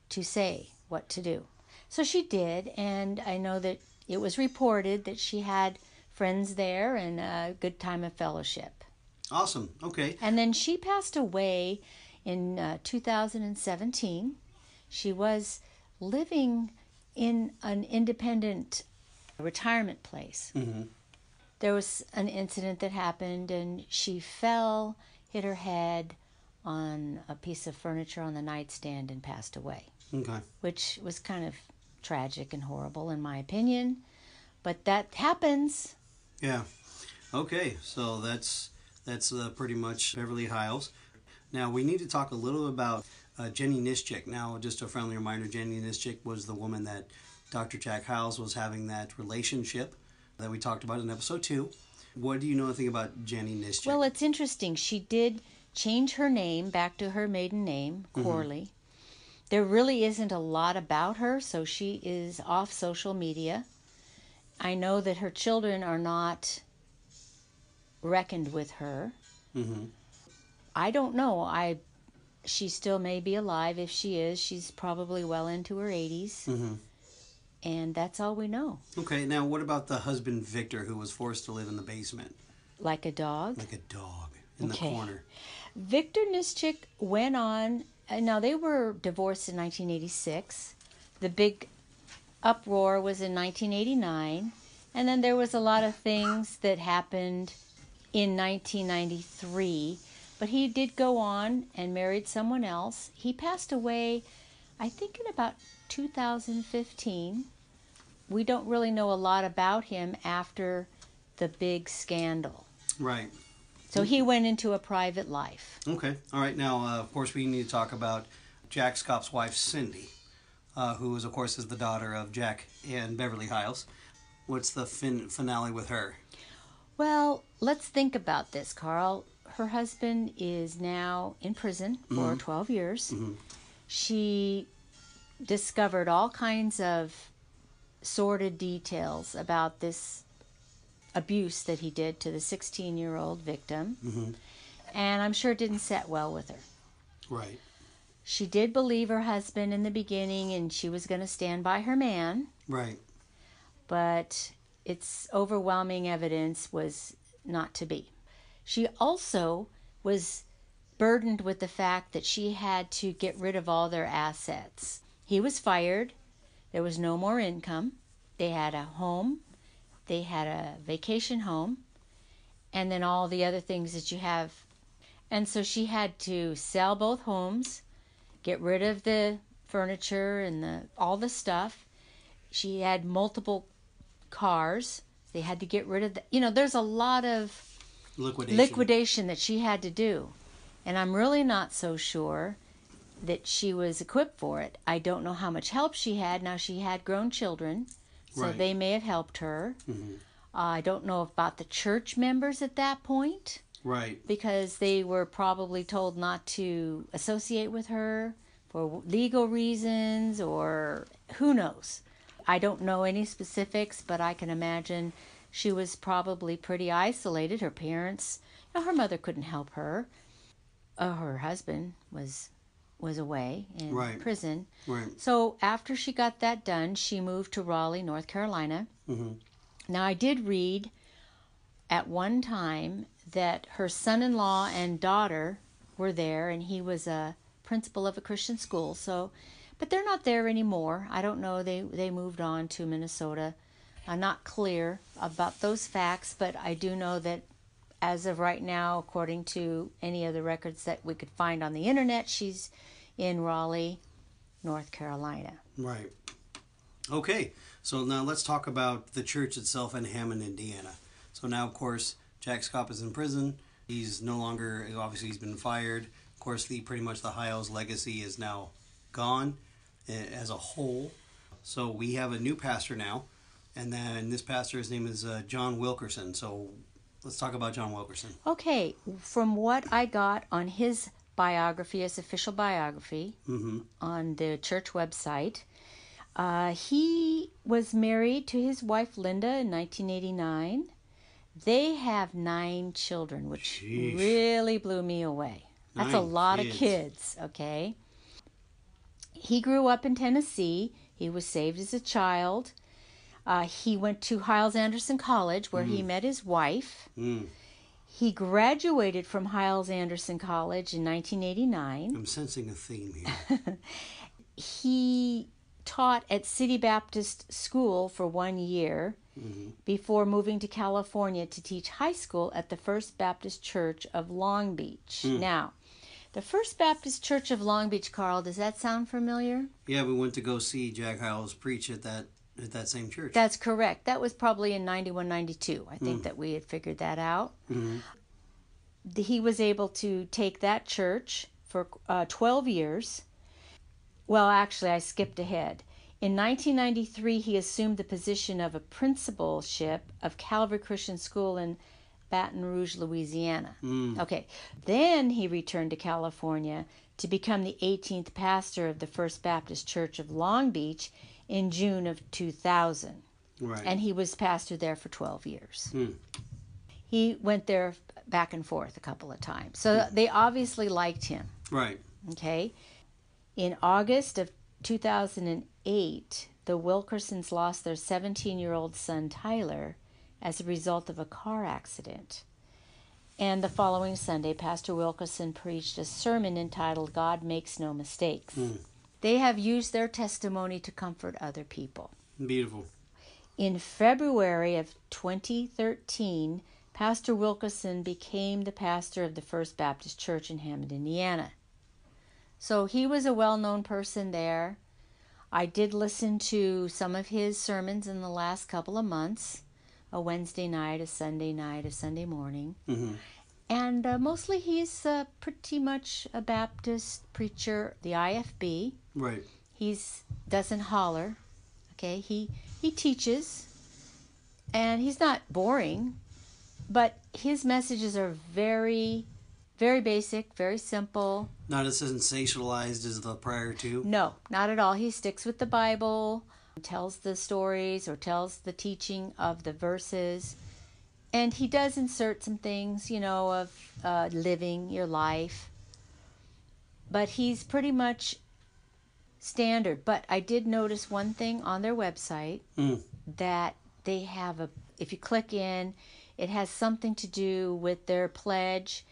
to 0.10 0.24
say 0.24 0.70
what 0.90 1.10
to 1.10 1.22
do. 1.22 1.46
So 1.90 2.04
she 2.04 2.24
did, 2.24 2.72
and 2.78 3.22
I 3.26 3.38
know 3.38 3.60
that 3.60 3.80
it 4.08 4.20
was 4.20 4.38
reported 4.38 5.06
that 5.06 5.20
she 5.20 5.42
had 5.42 5.80
friends 6.12 6.56
there 6.56 6.96
and 6.96 7.20
a 7.20 7.56
good 7.60 7.80
time 7.80 8.04
of 8.04 8.14
fellowship. 8.14 8.84
Awesome. 9.32 9.70
Okay. 9.82 10.18
And 10.22 10.38
then 10.38 10.54
she 10.54 10.78
passed 10.78 11.16
away 11.16 11.82
in 12.24 12.60
uh, 12.60 12.78
2017. 12.84 14.36
She 14.90 15.12
was 15.12 15.62
living 16.00 16.72
in 17.16 17.52
an 17.64 17.84
independent 17.84 18.84
retirement 19.40 20.04
place. 20.04 20.52
Mm-hmm. 20.56 20.84
There 21.60 21.74
was 21.74 22.06
an 22.14 22.28
incident 22.28 22.80
that 22.82 22.92
happened, 22.92 23.50
and 23.50 23.86
she 23.88 24.20
fell, 24.20 24.98
hit 25.32 25.44
her 25.44 25.56
head 25.56 26.16
on 26.66 27.22
a 27.30 27.36
piece 27.36 27.68
of 27.68 27.76
furniture 27.76 28.22
on 28.22 28.34
the 28.34 28.42
nightstand, 28.42 29.10
and 29.12 29.24
passed 29.24 29.56
away, 29.56 29.86
Okay. 30.14 30.40
which 30.62 31.00
was 31.02 31.20
kind 31.20 31.46
of 31.46 31.56
tragic 32.02 32.54
and 32.54 32.64
horrible, 32.64 33.10
in 33.10 33.22
my 33.22 33.38
opinion. 33.38 33.98
But 34.64 34.86
that 34.86 35.14
happens. 35.16 35.96
Yeah. 36.42 36.64
Okay. 37.34 37.78
So 37.82 38.20
that's 38.20 38.72
that's 39.06 39.32
uh, 39.32 39.50
pretty 39.56 39.76
much 39.76 40.16
Beverly 40.16 40.48
Hyles. 40.48 40.92
Now 41.54 41.70
we 41.70 41.84
need 41.84 42.00
to 42.00 42.08
talk 42.08 42.32
a 42.32 42.36
little 42.36 42.68
about 42.68 43.06
uh, 43.38 43.50
Jenny 43.50 43.80
Nischik. 43.82 44.28
Now, 44.28 44.58
just 44.60 44.82
a 44.82 44.88
friendly 44.88 45.16
reminder: 45.16 45.48
Jenny 45.48 45.80
Nischik 45.80 46.18
was 46.24 46.46
the 46.46 46.54
woman 46.54 46.84
that 46.86 47.08
Dr. 47.52 47.78
Jack 47.78 48.06
Hyles 48.06 48.40
was 48.40 48.54
having 48.54 48.88
that 48.88 49.18
relationship 49.18 49.96
that 50.38 50.50
we 50.50 50.58
talked 50.60 50.84
about 50.84 51.00
in 51.00 51.10
episode 51.10 51.44
two. 51.44 51.70
What 52.16 52.40
do 52.40 52.48
you 52.48 52.56
know 52.56 52.66
anything 52.66 52.88
about 52.88 53.26
Jenny 53.26 53.56
Nischik? 53.56 53.88
Well, 53.88 54.04
it's 54.04 54.22
interesting. 54.22 54.76
She 54.76 55.00
did 55.00 55.42
change 55.74 56.14
her 56.14 56.30
name 56.30 56.70
back 56.70 56.98
to 56.98 57.10
her 57.12 57.28
maiden 57.28 57.64
name, 57.66 58.06
Corley. 58.14 58.70
There 59.50 59.64
really 59.64 60.04
isn't 60.06 60.31
a 60.31 60.40
lot 60.40 60.76
about 60.78 61.18
her, 61.18 61.40
so 61.40 61.66
she 61.66 62.00
is 62.04 62.42
off 62.46 62.72
social 62.72 63.14
media. 63.14 63.66
I 64.60 64.74
know 64.74 65.02
that 65.02 65.18
her 65.18 65.30
children 65.30 65.84
are 65.84 66.00
not 66.00 66.62
reckoned 68.02 68.54
with 68.54 68.72
her. 68.72 69.12
hmm 69.54 69.86
I 70.78 70.92
don't 70.92 71.16
know. 71.16 71.40
I 71.40 71.78
she 72.45 72.69
still 72.69 73.00
may 73.00 73.19
be 73.19 73.36
alive. 73.36 73.77
If 73.80 73.89
she 73.89 74.18
is, 74.19 74.39
she's 74.39 74.71
probably 74.71 75.24
well 75.24 75.47
into 75.47 75.77
her 75.77 75.89
80s, 75.89 76.45
hmm 76.45 76.74
and 77.63 77.95
that's 77.95 78.19
all 78.19 78.36
we 78.36 78.47
know. 78.47 78.77
Okay. 78.97 79.25
Now, 79.25 79.44
what 79.44 79.59
about 79.62 79.88
the 79.88 79.97
husband 79.97 80.45
Victor, 80.45 80.83
who 80.83 80.95
was 80.97 81.09
forced 81.12 81.45
to 81.45 81.51
live 81.51 81.68
in 81.68 81.77
the 81.77 81.81
basement 81.81 82.36
Like 82.80 83.06
a 83.07 83.12
dog. 83.12 83.57
like 83.57 83.74
a 83.74 83.77
dog 83.77 84.30
in 84.59 84.69
Okay. 84.71 84.88
the 84.89 84.95
corner? 84.95 85.24
Victor 85.75 86.21
Nischik 86.31 86.83
went 87.00 87.36
on. 87.36 87.86
uh, 88.09 88.19
Now 88.19 88.39
they 88.39 88.53
were 88.53 88.94
divorced 89.01 89.50
in 89.50 89.56
1986. 89.57 90.75
The 91.21 91.30
big 91.30 91.68
uproar 92.44 93.01
was 93.01 93.19
in 93.19 93.33
1989, 93.33 94.51
and 94.94 95.07
then 95.07 95.21
there 95.21 95.36
was 95.36 95.56
a 95.56 95.59
lot 95.59 95.83
of 95.83 95.95
things 95.95 96.57
that 96.57 96.77
happened 96.77 97.53
in 98.13 98.38
1993. 98.38 99.97
But 100.45 100.51
he 100.51 100.68
did 100.68 100.95
go 100.95 101.18
on 101.18 101.65
and 101.74 101.92
married 101.92 102.27
someone 102.27 102.63
else. 102.63 103.09
He 103.15 103.33
passed 103.33 103.71
away, 103.71 104.21
I 104.80 104.89
think, 104.89 105.19
in 105.19 105.25
about 105.25 105.56
2015. 105.89 107.45
We 108.30 108.44
don't 108.44 108.68
really 108.68 108.92
know 108.92 109.12
a 109.12 109.15
lot 109.18 109.44
about 109.44 109.86
him 109.86 110.15
after 110.24 110.88
the 111.38 111.47
big 111.47 111.89
scandal. 111.89 112.68
Right. 113.00 113.31
So 113.89 114.03
he 114.03 114.21
went 114.21 114.45
into 114.45 114.74
a 114.74 114.77
private 114.77 115.31
life. 115.31 115.80
Okay. 115.88 116.15
All 116.31 116.42
right. 116.42 116.56
Now, 116.56 116.86
uh, 116.86 117.00
of 117.00 117.12
course, 117.12 117.33
we 117.33 117.47
need 117.47 117.63
to 117.63 117.71
talk 117.71 117.92
about 117.92 118.27
Jack 118.69 118.97
Schaap's 118.97 119.33
wife, 119.33 119.56
Cindy, 119.56 120.09
uh, 120.77 120.94
who 120.94 121.15
is, 121.15 121.25
of 121.25 121.31
course, 121.31 121.57
is 121.57 121.69
the 121.69 121.75
daughter 121.75 122.13
of 122.13 122.31
Jack 122.31 122.68
and 122.88 123.18
Beverly 123.18 123.47
Hyles. 123.47 123.88
What's 124.45 124.69
the 124.69 124.86
fin- 124.86 125.27
finale 125.27 125.71
with 125.71 125.89
her? 125.89 126.18
Well, 127.00 127.44
let's 127.59 127.88
think 127.88 128.13
about 128.13 128.51
this, 128.51 128.74
Carl. 128.74 129.25
Her 129.57 129.68
husband 129.68 130.34
is 130.38 130.80
now 130.80 131.36
in 131.42 131.54
prison 131.54 132.00
for 132.10 132.16
mm-hmm. 132.16 132.38
12 132.38 132.69
years. 132.69 133.12
Mm-hmm. 133.12 133.34
She 133.88 134.68
discovered 135.42 136.07
all 136.07 136.30
kinds 136.30 136.80
of 136.80 137.30
sordid 138.02 138.57
details 138.57 139.34
about 139.34 139.80
this 139.80 140.24
abuse 141.13 141.63
that 141.63 141.80
he 141.80 141.90
did 141.90 142.19
to 142.19 142.31
the 142.31 142.40
16 142.42 142.98
year 142.98 143.16
old 143.16 143.42
victim. 143.42 143.98
Mm-hmm. 144.06 144.31
And 144.94 145.22
I'm 145.22 145.34
sure 145.34 145.52
it 145.52 145.57
didn't 145.57 145.80
set 145.80 146.10
well 146.10 146.34
with 146.34 146.50
her. 146.50 146.60
Right. 147.30 147.60
She 148.24 148.46
did 148.46 148.74
believe 148.74 149.10
her 149.10 149.22
husband 149.22 149.74
in 149.74 149.84
the 149.84 149.92
beginning 149.92 150.52
and 150.54 150.72
she 150.72 150.90
was 150.90 151.06
going 151.07 151.22
to 151.22 151.28
stand 151.28 151.63
by 151.63 151.81
her 151.81 151.96
man. 151.96 152.48
Right. 152.68 152.98
but 153.88 154.52
its 154.84 155.28
overwhelming 155.34 156.07
evidence 156.07 156.74
was 156.74 157.16
not 157.46 157.74
to 157.75 157.86
be. 157.86 158.07
She 158.66 158.88
also 159.00 159.68
was 160.02 160.44
burdened 160.98 161.42
with 161.42 161.60
the 161.60 161.68
fact 161.68 162.14
that 162.14 162.26
she 162.26 162.54
had 162.54 162.90
to 162.92 163.14
get 163.14 163.38
rid 163.38 163.56
of 163.56 163.70
all 163.70 163.90
their 163.90 164.06
assets. 164.06 165.02
He 165.24 165.40
was 165.40 165.60
fired, 165.60 166.14
there 166.72 166.84
was 166.84 167.00
no 167.00 167.16
more 167.16 167.40
income. 167.40 167.94
They 168.38 168.50
had 168.50 168.74
a 168.74 168.84
home, 168.84 169.40
they 170.08 170.24
had 170.24 170.48
a 170.48 170.76
vacation 170.86 171.42
home, 171.42 171.78
and 172.74 172.92
then 172.92 173.04
all 173.04 173.28
the 173.28 173.46
other 173.46 173.62
things 173.62 173.94
that 173.94 174.12
you 174.12 174.18
have. 174.18 174.52
And 175.32 175.48
so 175.48 175.64
she 175.64 175.86
had 175.86 176.18
to 176.20 176.56
sell 176.56 176.96
both 176.96 177.22
homes, 177.22 177.82
get 178.44 178.60
rid 178.60 178.82
of 178.82 179.04
the 179.04 179.38
furniture 179.68 180.42
and 180.42 180.64
the 180.64 180.82
all 180.98 181.18
the 181.18 181.30
stuff. 181.30 181.86
She 182.52 182.82
had 182.82 183.06
multiple 183.06 183.68
cars. 184.30 185.02
They 185.34 185.42
had 185.42 185.60
to 185.60 185.66
get 185.66 185.88
rid 185.88 186.04
of 186.04 186.16
the 186.16 186.24
you 186.32 186.40
know, 186.40 186.52
there's 186.52 186.76
a 186.76 186.82
lot 186.82 187.26
of 187.26 187.75
Liquidation. 188.18 188.58
liquidation 188.58 189.28
that 189.28 189.38
she 189.38 189.60
had 189.60 189.82
to 189.82 189.90
do. 189.90 190.30
And 190.86 190.98
I'm 190.98 191.16
really 191.16 191.44
not 191.44 191.74
so 191.74 191.98
sure 191.98 192.58
that 193.24 193.48
she 193.48 193.74
was 193.74 194.02
equipped 194.02 194.40
for 194.40 194.62
it. 194.62 194.78
I 194.86 195.00
don't 195.00 195.24
know 195.24 195.34
how 195.34 195.50
much 195.50 195.70
help 195.72 195.94
she 195.96 196.18
had. 196.18 196.44
Now 196.44 196.58
she 196.58 196.80
had 196.80 197.06
grown 197.06 197.30
children, 197.32 197.88
so 198.34 198.44
Right. 198.44 198.58
they 198.58 198.74
may 198.74 198.92
have 198.92 199.04
helped 199.04 199.38
her. 199.40 199.76
Mhm. 199.90 200.18
Uh, 200.54 200.58
I 200.58 200.82
don't 200.82 201.06
know 201.06 201.22
about 201.22 201.58
the 201.58 201.64
church 201.66 202.18
members 202.18 202.62
at 202.62 202.76
that 202.76 203.04
point 203.04 203.60
Right. 203.84 204.26
because 204.28 204.78
they 204.78 205.04
were 205.04 205.26
probably 205.26 205.84
told 205.84 206.18
not 206.18 206.45
to 206.48 207.07
associate 207.14 207.68
with 207.72 207.88
her 207.88 208.36
for 208.69 209.02
legal 209.06 209.48
reasons 209.48 210.40
or 210.40 211.07
who 211.38 211.54
knows. 211.54 212.02
I 212.48 212.60
don't 212.60 212.81
know 212.81 213.04
any 213.04 213.26
specifics, 213.26 214.02
but 214.06 214.22
I 214.22 214.34
can 214.34 214.50
imagine 214.50 215.14
she 215.57 215.71
was 215.71 215.95
probably 215.95 216.57
pretty 216.57 216.92
isolated. 216.92 217.62
Her 217.62 217.71
parents, 217.71 218.40
you 218.74 218.81
know, 218.81 218.85
her 218.85 218.92
mother 218.92 219.18
couldn't 219.18 219.44
help 219.44 219.69
her. 219.71 220.06
Uh, 220.97 221.14
her 221.14 221.38
husband 221.38 221.94
was 222.12 222.50
was 223.00 223.18
away 223.18 223.66
in 223.80 223.94
Right. 223.95 224.19
prison. 224.19 224.68
Right. 224.85 225.18
So 225.19 225.56
after 225.62 225.95
she 225.95 226.12
got 226.12 226.40
that 226.42 226.66
done, 226.66 226.95
she 226.95 227.21
moved 227.21 227.54
to 227.54 227.62
Raleigh, 227.62 228.04
North 228.04 228.28
Carolina. 228.28 228.88
Mhm. 229.07 229.38
Now 229.88 230.04
I 230.04 230.14
did 230.14 230.45
read 230.47 230.92
at 231.90 232.07
one 232.09 232.42
time 232.42 233.06
that 233.31 233.66
her 233.78 233.88
son-in-law 233.88 234.68
and 234.74 235.00
daughter 235.00 235.59
were 235.97 236.12
there, 236.12 236.50
and 236.50 236.64
he 236.64 236.81
was 236.81 237.07
a 237.07 237.38
principal 237.64 238.06
of 238.06 238.18
a 238.18 238.21
Christian 238.21 238.57
school. 238.57 238.94
So, 238.94 239.31
but 239.78 239.90
they're 239.90 240.04
not 240.04 240.24
there 240.26 240.50
anymore. 240.50 241.07
I 241.09 241.21
don't 241.21 241.40
know. 241.40 241.64
They 241.64 241.80
they 241.80 242.09
moved 242.09 242.42
on 242.42 242.68
to 242.69 242.85
Minnesota. 242.85 243.56
I'm 244.07 244.19
not 244.19 244.44
clear 244.44 245.00
about 245.19 245.62
those 245.62 245.88
facts, 245.88 246.35
but 246.38 246.56
I 246.56 246.74
do 246.74 246.95
know 246.95 247.19
that 247.19 247.42
as 248.02 248.26
of 248.26 248.40
right 248.40 248.62
now, 248.62 249.00
according 249.00 249.45
to 249.45 249.92
any 250.02 250.26
of 250.26 250.33
the 250.33 250.44
records 250.44 250.83
that 250.83 251.04
we 251.04 251.16
could 251.16 251.31
find 251.31 251.64
on 251.64 251.74
the 251.74 251.88
internet, 251.88 252.30
she's 252.30 252.69
in 253.18 253.42
Raleigh, 253.42 254.00
North 254.64 254.92
Carolina. 254.92 255.54
Right. 255.78 256.12
Okay. 257.12 257.52
So 257.81 258.04
now 258.04 258.24
let's 258.24 258.44
talk 258.44 258.68
about 258.68 259.14
the 259.14 259.24
church 259.24 259.57
itself 259.57 259.94
in 259.95 260.06
Hammond, 260.06 260.42
Indiana. 260.42 260.95
So 261.33 261.47
now, 261.47 261.66
of 261.66 261.74
course, 261.74 262.16
Jack 262.40 262.62
Schaap 262.62 262.90
is 262.90 263.02
in 263.02 263.12
prison. 263.12 263.57
He's 263.88 264.21
no 264.21 264.38
longer 264.38 264.88
obviously 264.97 265.28
he's 265.28 265.38
been 265.38 265.57
fired. 265.57 266.07
Of 266.33 266.40
course, 266.40 266.66
the 266.66 266.81
pretty 266.81 267.04
much 267.04 267.21
the 267.21 267.30
Hyles 267.30 267.69
legacy 267.69 268.24
is 268.24 268.40
now 268.40 268.69
gone 269.12 269.57
eh, 270.09 270.26
as 270.33 270.50
a 270.50 270.56
whole. 270.56 271.12
So 271.64 271.90
we 271.90 272.14
have 272.14 272.31
a 272.31 272.40
new 272.40 272.56
pastor 272.56 272.95
now, 272.95 273.26
and 273.76 273.92
then 273.92 274.30
this 274.30 274.42
pastor, 274.42 274.78
his 274.78 274.90
name 274.92 275.08
is 275.08 275.26
uh, 275.26 275.42
John 275.48 275.78
Wilkerson. 275.78 276.34
So 276.34 276.70
let's 277.24 277.38
talk 277.38 277.54
about 277.54 277.74
John 277.74 277.92
Wilkerson. 277.92 278.30
Okay, 278.46 278.96
from 279.20 279.56
what 279.56 279.86
I 279.92 280.06
got 280.06 280.46
on 280.52 280.68
his 280.68 281.10
biography, 281.36 282.00
his 282.02 282.18
official 282.18 282.54
biography 282.54 283.36
Mm-hmm. 283.50 283.80
on 284.02 284.36
the 284.36 284.58
church 284.58 284.94
website, 284.94 285.64
uh, 286.36 286.74
he 286.74 287.52
was 287.66 287.94
married 287.94 288.48
to 288.48 288.62
his 288.62 288.82
wife 288.84 289.18
Linda 289.18 289.48
in 289.58 289.70
1989. 289.72 290.90
They 291.64 291.96
have 291.96 292.34
nine 292.34 292.92
children, 292.94 293.50
which 293.50 293.82
really 293.84 294.78
blew 294.78 295.02
me 295.02 295.22
away. 295.22 295.64
That's 295.96 296.14
a 296.14 296.20
lot 296.20 296.60
kids. 296.60 296.70
of 296.74 296.78
kids, 296.78 297.38
okay? 297.44 297.96
He 299.32 299.62
grew 299.62 299.88
up 299.88 300.06
in 300.06 300.16
Tennessee. 300.16 300.94
He 301.16 301.30
was 301.30 301.46
saved 301.46 301.80
as 301.80 301.94
a 301.94 302.00
child. 302.02 302.74
Uh, 303.45 303.64
he 303.66 303.95
went 303.95 304.21
to 304.21 304.40
Hyles 304.40 304.75
Anderson 304.75 305.18
College 305.18 305.71
where 305.71 305.83
he 305.83 306.02
met 306.02 306.23
his 306.23 306.44
wife. 306.44 307.09
Mm. 307.18 307.47
He 308.07 308.31
graduated 308.31 309.28
from 309.28 309.45
Hyles 309.45 309.90
Anderson 309.90 310.40
College 310.40 310.94
in 310.94 311.04
1989. 311.04 312.16
I'm 312.16 312.25
sensing 312.25 312.69
a 312.69 312.73
theme 312.73 313.14
here. 313.14 313.78
He 314.57 315.49
taught 315.83 316.23
at 316.30 316.45
City 316.45 316.78
Baptist 316.78 317.52
School 317.52 318.07
for 318.07 318.25
one 318.25 318.57
year 318.57 319.16
before 319.83 320.25
moving 320.25 320.59
to 320.59 320.68
California 320.68 321.45
to 321.45 321.61
teach 321.61 321.90
high 321.90 322.14
school 322.14 322.54
at 322.56 322.69
the 322.69 322.78
First 322.78 323.18
Baptist 323.18 323.61
Church 323.61 324.07
of 324.14 324.31
Long 324.31 324.75
Beach. 324.78 325.25
Now, 325.25 325.73
the 326.31 326.42
First 326.42 326.78
Baptist 326.78 327.21
Church 327.21 327.52
of 327.52 327.61
Long 327.61 327.90
Beach, 327.90 328.14
Carl, 328.14 328.42
does 328.42 328.56
that 328.56 328.78
sound 328.80 329.09
familiar? 329.09 329.66
yeah, 329.87 330.04
we 330.04 330.14
went 330.14 330.33
to 330.35 330.42
go 330.42 330.57
see 330.57 330.90
Jack 330.92 331.19
Hyles 331.19 331.54
preach 331.54 331.90
at 331.90 332.04
that 332.04 332.28
at 332.62 332.71
that 332.71 332.88
same 332.90 333.09
church. 333.09 333.33
That's 333.33 333.57
correct. 333.57 334.06
That 334.06 334.21
was 334.21 334.33
probably 334.33 334.74
in 334.74 334.85
91, 334.85 335.28
92. 335.28 335.88
I 335.90 335.97
think 335.97 336.24
that 336.24 336.38
we 336.38 336.54
had 336.54 336.64
figured 336.64 337.00
that 337.00 337.19
out. 337.19 337.54
Mhm. 337.71 338.02
He 339.16 339.40
was 339.40 339.59
able 339.59 339.90
to 339.90 340.26
take 340.31 340.62
that 340.62 340.85
church 340.85 341.47
for 341.64 341.88
uh, 342.07 342.26
12 342.28 342.68
years. 342.68 343.21
Well, 344.28 344.50
actually, 344.50 344.92
I 344.92 345.00
skipped 345.00 345.38
ahead. 345.40 345.83
In 346.21 346.35
1993, 346.35 347.40
he 347.40 347.57
assumed 347.57 347.97
the 347.97 348.04
position 348.04 348.59
of 348.62 348.74
a 348.74 348.80
principalship 348.80 350.12
of 350.24 350.38
Calvary 350.38 350.80
Christian 350.80 351.18
School 351.18 351.57
in 351.57 351.78
Baton 352.30 352.66
Rouge, 352.66 352.95
Louisiana. 352.95 353.76
Mm. 353.83 354.19
Okay. 354.19 354.47
Then 354.85 355.31
he 355.31 355.47
returned 355.47 355.92
to 355.92 355.95
California 355.95 356.85
to 357.18 357.28
become 357.28 357.64
the 357.64 357.78
18th 357.81 358.33
pastor 358.33 358.88
of 358.88 359.00
the 359.00 359.07
First 359.07 359.44
Baptist 359.44 359.88
Church 359.88 360.18
of 360.18 360.31
Long 360.31 360.71
Beach 360.71 361.12
in 361.47 361.71
June 361.71 362.07
of 362.07 362.19
2000. 362.31 363.21
Right. 363.61 363.83
And 363.85 363.99
he 363.99 364.11
was 364.11 364.35
pastor 364.35 364.75
there 364.75 364.95
for 364.95 365.09
12 365.09 365.45
years. 365.45 365.90
Hmm. 365.92 366.11
He 367.07 367.37
went 367.42 367.68
there 367.68 367.94
back 368.28 368.54
and 368.54 368.66
forth 368.66 368.97
a 368.97 368.99
couple 368.99 369.31
of 369.31 369.40
times. 369.40 369.80
So 369.80 370.07
they 370.11 370.28
obviously 370.28 370.90
liked 370.90 371.25
him. 371.25 371.45
right. 371.71 371.99
Okay. 372.31 372.73
In 373.56 373.78
August 373.83 374.37
of 374.40 374.52
2008, 374.83 376.47
the 376.66 376.78
Wilkersons 376.78 377.52
lost 377.52 377.83
their 377.83 377.95
17 377.95 378.57
year 378.59 378.73
old 378.73 378.95
son 378.95 379.30
Tyler 379.30 379.95
as 380.42 380.59
a 380.59 380.64
result 380.64 381.09
of 381.09 381.19
a 381.19 381.25
car 381.25 381.66
accident. 381.66 382.44
And 383.37 383.64
the 383.64 383.69
following 383.69 384.16
Sunday, 384.16 384.54
Pastor 384.54 384.95
Wilkerson 384.95 385.54
preached 385.54 385.97
a 385.97 386.06
sermon 386.06 386.57
entitled 386.57 387.14
God 387.14 387.44
Makes 387.44 387.80
No 387.80 387.94
Mistakes. 387.94 388.57
They 389.26 389.38
have 389.38 389.58
used 389.58 389.92
their 389.92 390.08
testimony 390.08 390.80
to 390.82 390.92
comfort 390.92 391.36
other 391.42 391.64
people. 391.64 392.12
Beautiful. 392.38 392.86
In 393.58 393.80
February 393.80 394.76
of 394.76 394.94
2013, 395.10 396.62
Pastor 396.94 397.34
Wilkerson 397.34 398.04
became 398.04 398.62
the 398.62 398.72
pastor 398.72 399.24
of 399.24 399.34
the 399.34 399.42
First 399.42 399.78
Baptist 399.78 400.20
Church 400.20 400.52
in 400.52 400.60
Hammond, 400.60 400.92
Indiana. 400.92 401.54
So 402.60 402.86
he 402.86 403.08
was 403.08 403.26
a 403.26 403.34
well 403.34 403.58
known 403.58 403.82
person 403.82 404.30
there. 404.30 404.78
I 405.52 405.66
did 405.66 405.96
listen 405.96 406.38
to 406.54 406.88
some 406.88 407.16
of 407.16 407.30
his 407.30 407.60
sermons 407.60 408.08
in 408.08 408.22
the 408.22 408.30
last 408.30 408.70
couple 408.70 408.96
of 408.96 409.06
months 409.06 409.64
a 410.14 410.22
Wednesday 410.22 410.68
night, 410.68 411.02
a 411.02 411.08
Sunday 411.08 411.52
night, 411.52 411.84
a 411.84 411.92
Sunday 411.92 412.26
morning. 412.26 412.76
Mm 412.88 412.96
hmm 412.96 413.14
And 413.69 414.06
uh, 414.06 414.18
mostly 414.19 414.60
he's 414.60 415.06
uh, 415.06 415.26
pretty 415.40 415.80
much 415.80 416.28
a 416.34 416.42
Baptist 416.42 417.31
preacher, 417.34 417.95
the 418.02 418.12
IFB. 418.12 418.94
Right. 419.16 419.44
He's 419.74 420.24
doesn't 420.48 420.81
holler. 420.81 421.36
Okay, 421.94 422.19
he 422.19 422.50
he 422.81 422.92
teaches, 422.92 423.68
and 424.74 425.02
he's 425.02 425.19
not 425.19 425.42
boring, 425.50 426.19
but 426.90 427.18
his 427.34 427.66
messages 427.66 428.16
are 428.16 428.36
very, 428.52 429.26
very 429.80 430.02
basic, 430.02 430.54
very 430.56 430.78
simple. 430.78 431.50
Not 431.68 431.86
as 431.86 432.02
sensationalized 432.02 433.06
as 433.06 433.22
the 433.22 433.36
prior 433.36 433.74
two. 433.74 434.04
No, 434.06 434.36
not 434.50 434.69
at 434.69 434.78
all. 434.78 434.94
He 434.94 435.10
sticks 435.10 435.45
with 435.45 435.57
the 435.57 435.66
Bible, 435.66 436.44
tells 436.84 437.18
the 437.18 437.36
stories 437.36 438.07
or 438.07 438.16
tells 438.16 438.57
the 438.57 438.74
teaching 438.74 439.34
of 439.40 439.64
the 439.64 439.74
verses, 439.74 440.56
and 441.35 441.54
he 441.54 441.68
does 441.68 441.97
insert 441.97 442.44
some 442.44 442.57
things, 442.57 443.11
you 443.11 443.19
know, 443.19 443.51
of 443.51 443.92
uh, 444.06 444.30
living 444.31 444.89
your 444.89 445.06
life. 445.06 445.69
But 447.11 447.27
he's 447.27 447.61
pretty 447.61 447.92
much 447.92 448.37
standard. 449.42 450.06
But 450.06 450.23
I 450.30 450.39
did 450.39 450.65
notice 450.65 451.11
one 451.11 451.33
thing 451.33 451.61
on 451.61 451.81
their 451.81 451.94
website 451.94 452.61
Mm. 452.77 453.01
that 453.35 453.75
they 454.06 454.21
have 454.21 454.61
a. 454.61 454.69
If 454.97 455.11
you 455.11 455.18
click 455.18 455.51
in, 455.51 455.94
it 456.37 456.49
has 456.49 456.69
something 456.69 457.15
to 457.15 457.27
do 457.27 457.75
with 457.75 458.06
their 458.06 458.30
pledge 458.30 459.04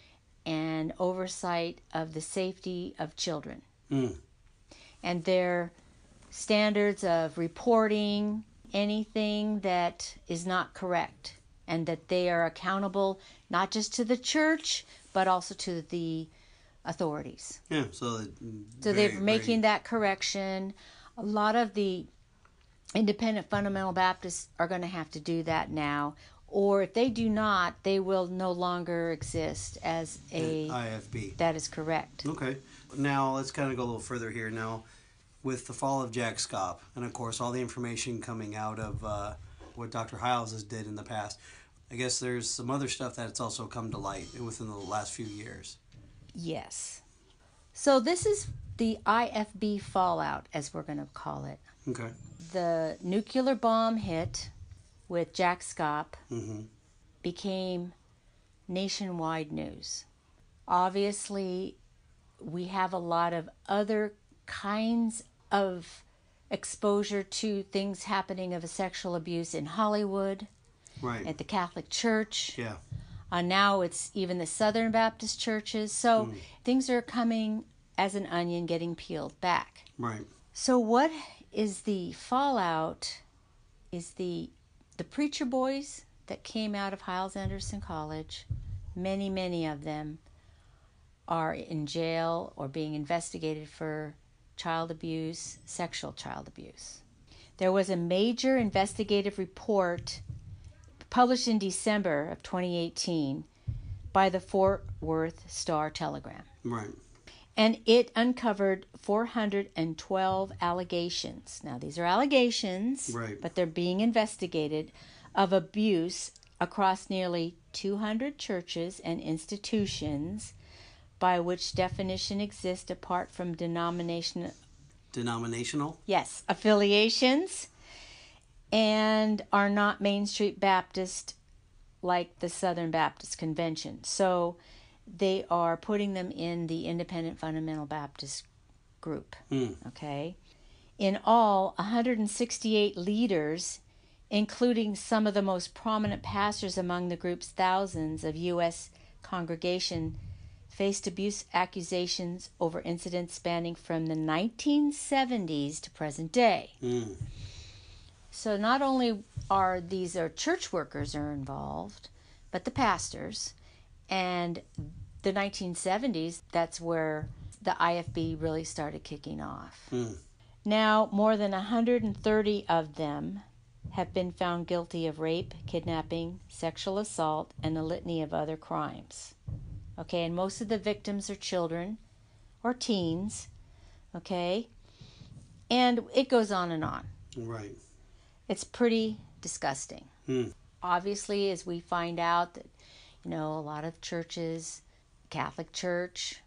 and 0.46 0.94
oversight 1.00 1.80
of 1.94 2.14
the 2.14 2.22
safety 2.22 2.96
of 2.98 3.18
children 3.18 3.64
Mm. 3.92 4.16
and 5.04 5.26
their 5.26 5.74
standards 6.30 7.04
of 7.04 7.38
reporting 7.38 8.46
anything 8.74 9.60
that 9.60 10.16
is 10.30 10.46
not 10.46 10.74
correct 10.74 11.34
and 11.68 11.86
that 11.88 12.08
they 12.08 12.30
are 12.30 12.46
accountable 12.46 13.20
not 13.50 13.72
just 13.72 13.94
to 13.94 14.04
the 14.06 14.18
church 14.18 14.86
but 15.14 15.28
also 15.28 15.54
to 15.56 15.82
the 15.84 16.28
authorities 16.86 17.60
Yeah. 17.70 17.86
So. 17.92 18.18
that- 18.18 18.32
so 18.82 18.94
they're 18.94 19.20
making 19.20 19.62
that 19.62 19.84
correction 19.84 20.74
a 21.18 21.24
lot 21.24 21.56
of 21.56 21.74
the 21.74 22.06
independent 22.96 23.50
fundamental 23.50 23.94
baptists 23.94 24.50
are 24.60 24.68
going 24.68 24.82
to 24.82 24.88
have 24.88 25.10
to 25.12 25.20
do 25.20 25.44
that 25.44 25.70
now 25.72 26.16
or 26.48 26.84
if 26.84 26.94
they 26.94 27.10
do 27.10 27.30
not 27.30 27.76
they 27.84 28.00
will 28.00 28.28
no 28.28 28.52
longer 28.52 29.12
exist 29.12 29.78
as 29.84 30.20
a 30.32 30.68
IFB. 30.70 31.38
that 31.38 31.56
is 31.56 31.68
correct 31.68 32.26
Okay. 32.26 32.58
Now 32.96 33.34
let's 33.36 33.52
kind 33.52 33.72
of 33.72 33.78
go 33.78 33.84
a 33.84 33.86
little 33.86 34.00
further 34.00 34.30
here. 34.30 34.52
Now, 34.52 34.84
with 35.42 35.66
the 35.66 35.74
fall 35.74 36.04
of 36.04 36.12
Jack 36.12 36.38
Schaap, 36.38 36.78
and 36.96 37.04
of 37.04 37.12
course 37.12 37.42
all 37.42 37.52
the 37.52 37.60
information 37.60 38.22
coming 38.22 38.56
out 38.56 38.78
of 38.80 39.04
uh, 39.04 39.34
what 39.76 39.92
Dr. 39.92 40.18
Hyles 40.18 40.52
has 40.52 40.64
did 40.64 40.88
in 40.88 40.96
the 40.96 41.04
past, 41.04 41.40
I 41.92 41.96
guess 41.96 42.20
there's 42.20 42.50
some 42.50 42.72
other 42.72 42.88
stuff 42.88 43.16
that's 43.16 43.40
also 43.40 43.68
come 43.68 43.92
to 43.92 43.98
light 43.98 44.28
within 44.40 44.68
the 44.68 44.76
last 44.76 45.14
few 45.14 45.26
years. 45.26 45.78
Yes. 46.34 47.02
So 47.74 48.00
this 48.00 48.26
is 48.26 48.48
the 48.78 48.98
IFB 49.06 49.82
fallout, 49.82 50.48
as 50.54 50.74
we're 50.74 50.84
going 50.84 51.00
to 51.00 51.08
call 51.14 51.46
it. 51.46 51.60
Okay. 51.88 52.10
The 52.52 52.98
nuclear 53.02 53.56
bomb 53.56 53.98
hit 53.98 54.50
with 55.08 55.34
Jack 55.34 55.62
Schaap 55.62 56.14
hmm 56.30 56.62
became 57.22 57.94
nationwide 58.68 59.52
news. 59.52 60.06
Obviously, 60.68 61.78
we 62.40 62.66
have 62.66 62.94
a 62.94 62.98
lot 62.98 63.34
of 63.34 63.50
other 63.68 64.14
kinds 64.46 65.24
of 65.52 66.03
exposure 66.54 67.24
to 67.24 67.64
things 67.64 68.04
happening 68.04 68.54
of 68.54 68.64
a 68.64 68.68
sexual 68.68 69.16
abuse 69.16 69.54
in 69.54 69.66
Hollywood, 69.66 70.48
Right. 71.02 71.26
at 71.28 71.38
the 71.40 71.44
Catholic 71.44 71.90
Church. 71.90 72.58
yeah. 72.58 72.76
Uh, 73.32 73.42
now 73.42 73.82
it's 73.82 74.12
even 74.14 74.38
the 74.38 74.46
Southern 74.46 74.92
Baptist 74.92 75.40
churches. 75.40 75.92
So 75.92 76.32
things 76.64 76.88
are 76.88 77.02
coming 77.02 77.66
as 77.98 78.14
an 78.14 78.28
onion 78.28 78.68
getting 78.68 78.96
peeled 78.96 79.34
back. 79.42 79.86
Right. 79.98 80.28
So 80.54 80.78
what 80.78 81.10
is 81.52 81.82
the 81.82 82.12
fallout 82.14 83.22
is 83.92 84.12
the 84.12 84.52
the 84.98 85.04
preacher 85.04 85.46
boys 85.46 86.06
that 86.28 86.44
came 86.44 86.76
out 86.76 86.94
of 86.94 87.02
Hyles 87.02 87.36
Anderson 87.36 87.82
College, 87.82 88.46
many 88.96 89.32
many 89.32 89.66
of 89.66 89.84
them 89.84 90.20
are 91.28 91.56
in 91.56 91.88
jail 91.88 92.54
or 92.56 92.68
being 92.68 92.94
investigated 92.94 93.68
for 93.68 94.14
child 94.56 94.92
abuse, 94.92 95.58
sexual 95.66 96.14
child 96.14 96.48
abuse. 96.48 97.02
There 97.58 97.72
was 97.72 97.90
a 97.90 97.96
major 97.96 98.58
investigative 98.58 99.38
report 99.38 100.22
published 101.10 101.48
in 101.48 101.60
December 101.60 102.30
of 102.30 102.42
2018 102.44 103.44
by 104.12 104.30
the 104.30 104.40
Fort 104.40 104.84
Worth 105.02 105.50
Star 105.52 105.90
Telegram 105.90 106.44
Right. 106.64 106.90
and 107.56 107.80
it 107.86 108.12
uncovered 108.16 108.86
412 108.98 110.52
allegations. 110.62 111.62
Now, 111.64 111.78
these 111.78 111.98
are 112.00 112.06
allegations, 112.06 113.12
Right. 113.14 113.40
but 113.40 113.56
they're 113.56 113.66
being 113.66 114.00
investigated 114.00 114.92
of 115.36 115.54
abuse 115.54 116.32
across 116.60 117.10
nearly 117.10 117.56
200 117.74 118.38
churches 118.38 119.00
and 119.02 119.20
institutions, 119.20 120.54
by 121.24 121.40
which 121.40 121.72
definition 121.72 122.42
exist 122.42 122.92
apart 122.92 123.32
from 123.32 123.56
denomination 123.56 124.52
Denominational. 125.14 125.98
yes 126.06 126.44
affiliations 126.50 127.70
and 128.74 129.42
are 129.54 129.70
not 129.70 130.02
Main 130.02 130.26
Street 130.26 130.60
Baptist 130.60 131.36
like 132.02 132.40
the 132.40 132.50
Southern 132.50 132.92
Baptist 132.92 133.38
Convention. 133.38 134.04
So 134.04 134.58
they 135.08 135.46
are 135.50 135.78
putting 135.78 136.14
them 136.14 136.32
in 136.32 136.68
the 136.68 136.88
Independent 136.88 137.40
Fundamental 137.40 137.86
Baptist 137.86 138.46
group. 139.00 139.36
Mm. 139.52 139.76
Okay. 139.88 140.36
In 140.98 141.20
all, 141.24 141.74
168 141.78 142.98
leaders, 142.98 143.80
including 144.30 144.96
some 144.96 145.28
of 145.28 145.36
the 145.36 145.42
most 145.42 145.76
prominent 145.76 146.24
pastors 146.24 146.78
among 146.78 147.10
the 147.10 147.16
group's 147.16 147.50
thousands 147.50 148.24
of 148.24 148.36
U.S. 148.36 148.90
congregation, 149.22 150.16
faced 150.76 151.06
abuse 151.06 151.46
accusations 151.54 152.50
over 152.60 152.82
incidents 152.82 153.36
spanning 153.36 153.76
from 153.76 154.08
the 154.08 154.16
1970s 154.16 155.80
to 155.80 155.92
present 155.92 156.32
day. 156.32 156.72
Mm. 156.84 157.16
So 158.32 158.58
not 158.58 158.82
only 158.82 159.24
are 159.50 159.80
these 159.80 160.18
are 160.18 160.30
church 160.30 160.74
workers 160.74 161.14
are 161.14 161.32
involved, 161.32 162.10
but 162.50 162.66
the 162.66 162.72
pastors, 162.72 163.54
and 164.10 164.62
the 165.22 165.32
1970s. 165.32 166.42
That's 166.52 166.82
where 166.82 167.30
the 167.62 167.76
IFB 167.80 168.42
really 168.42 168.64
started 168.64 169.04
kicking 169.04 169.42
off. 169.42 169.88
Mm. 169.92 170.18
Now, 170.66 171.10
more 171.12 171.38
than 171.38 171.52
130 171.52 172.66
of 172.68 172.96
them 172.96 173.42
have 173.92 174.14
been 174.14 174.32
found 174.32 174.66
guilty 174.66 175.06
of 175.06 175.20
rape, 175.20 175.54
kidnapping, 175.68 176.40
sexual 176.48 176.98
assault, 176.98 177.54
and 177.62 177.78
a 177.78 177.84
litany 177.84 178.22
of 178.24 178.34
other 178.34 178.58
crimes. 178.58 179.36
Okay, 179.98 180.24
and 180.24 180.36
most 180.36 180.62
of 180.62 180.70
the 180.70 180.78
victims 180.78 181.30
are 181.30 181.36
children 181.36 181.98
or 182.64 182.74
teens. 182.74 183.48
Okay, 184.16 184.68
and 185.70 186.02
it 186.14 186.30
goes 186.30 186.52
on 186.52 186.72
and 186.72 186.84
on. 186.84 187.08
Right. 187.38 187.76
It's 188.48 188.64
pretty 188.64 189.18
disgusting. 189.42 190.06
Hmm. 190.26 190.48
Obviously, 190.82 191.50
as 191.52 191.66
we 191.66 191.80
find 191.80 192.20
out 192.20 192.54
that, 192.56 192.66
you 193.24 193.32
know, 193.32 193.54
a 193.54 193.62
lot 193.62 193.86
of 193.86 194.00
churches, 194.02 194.82
Catholic 195.30 195.72
Church, 195.72 196.42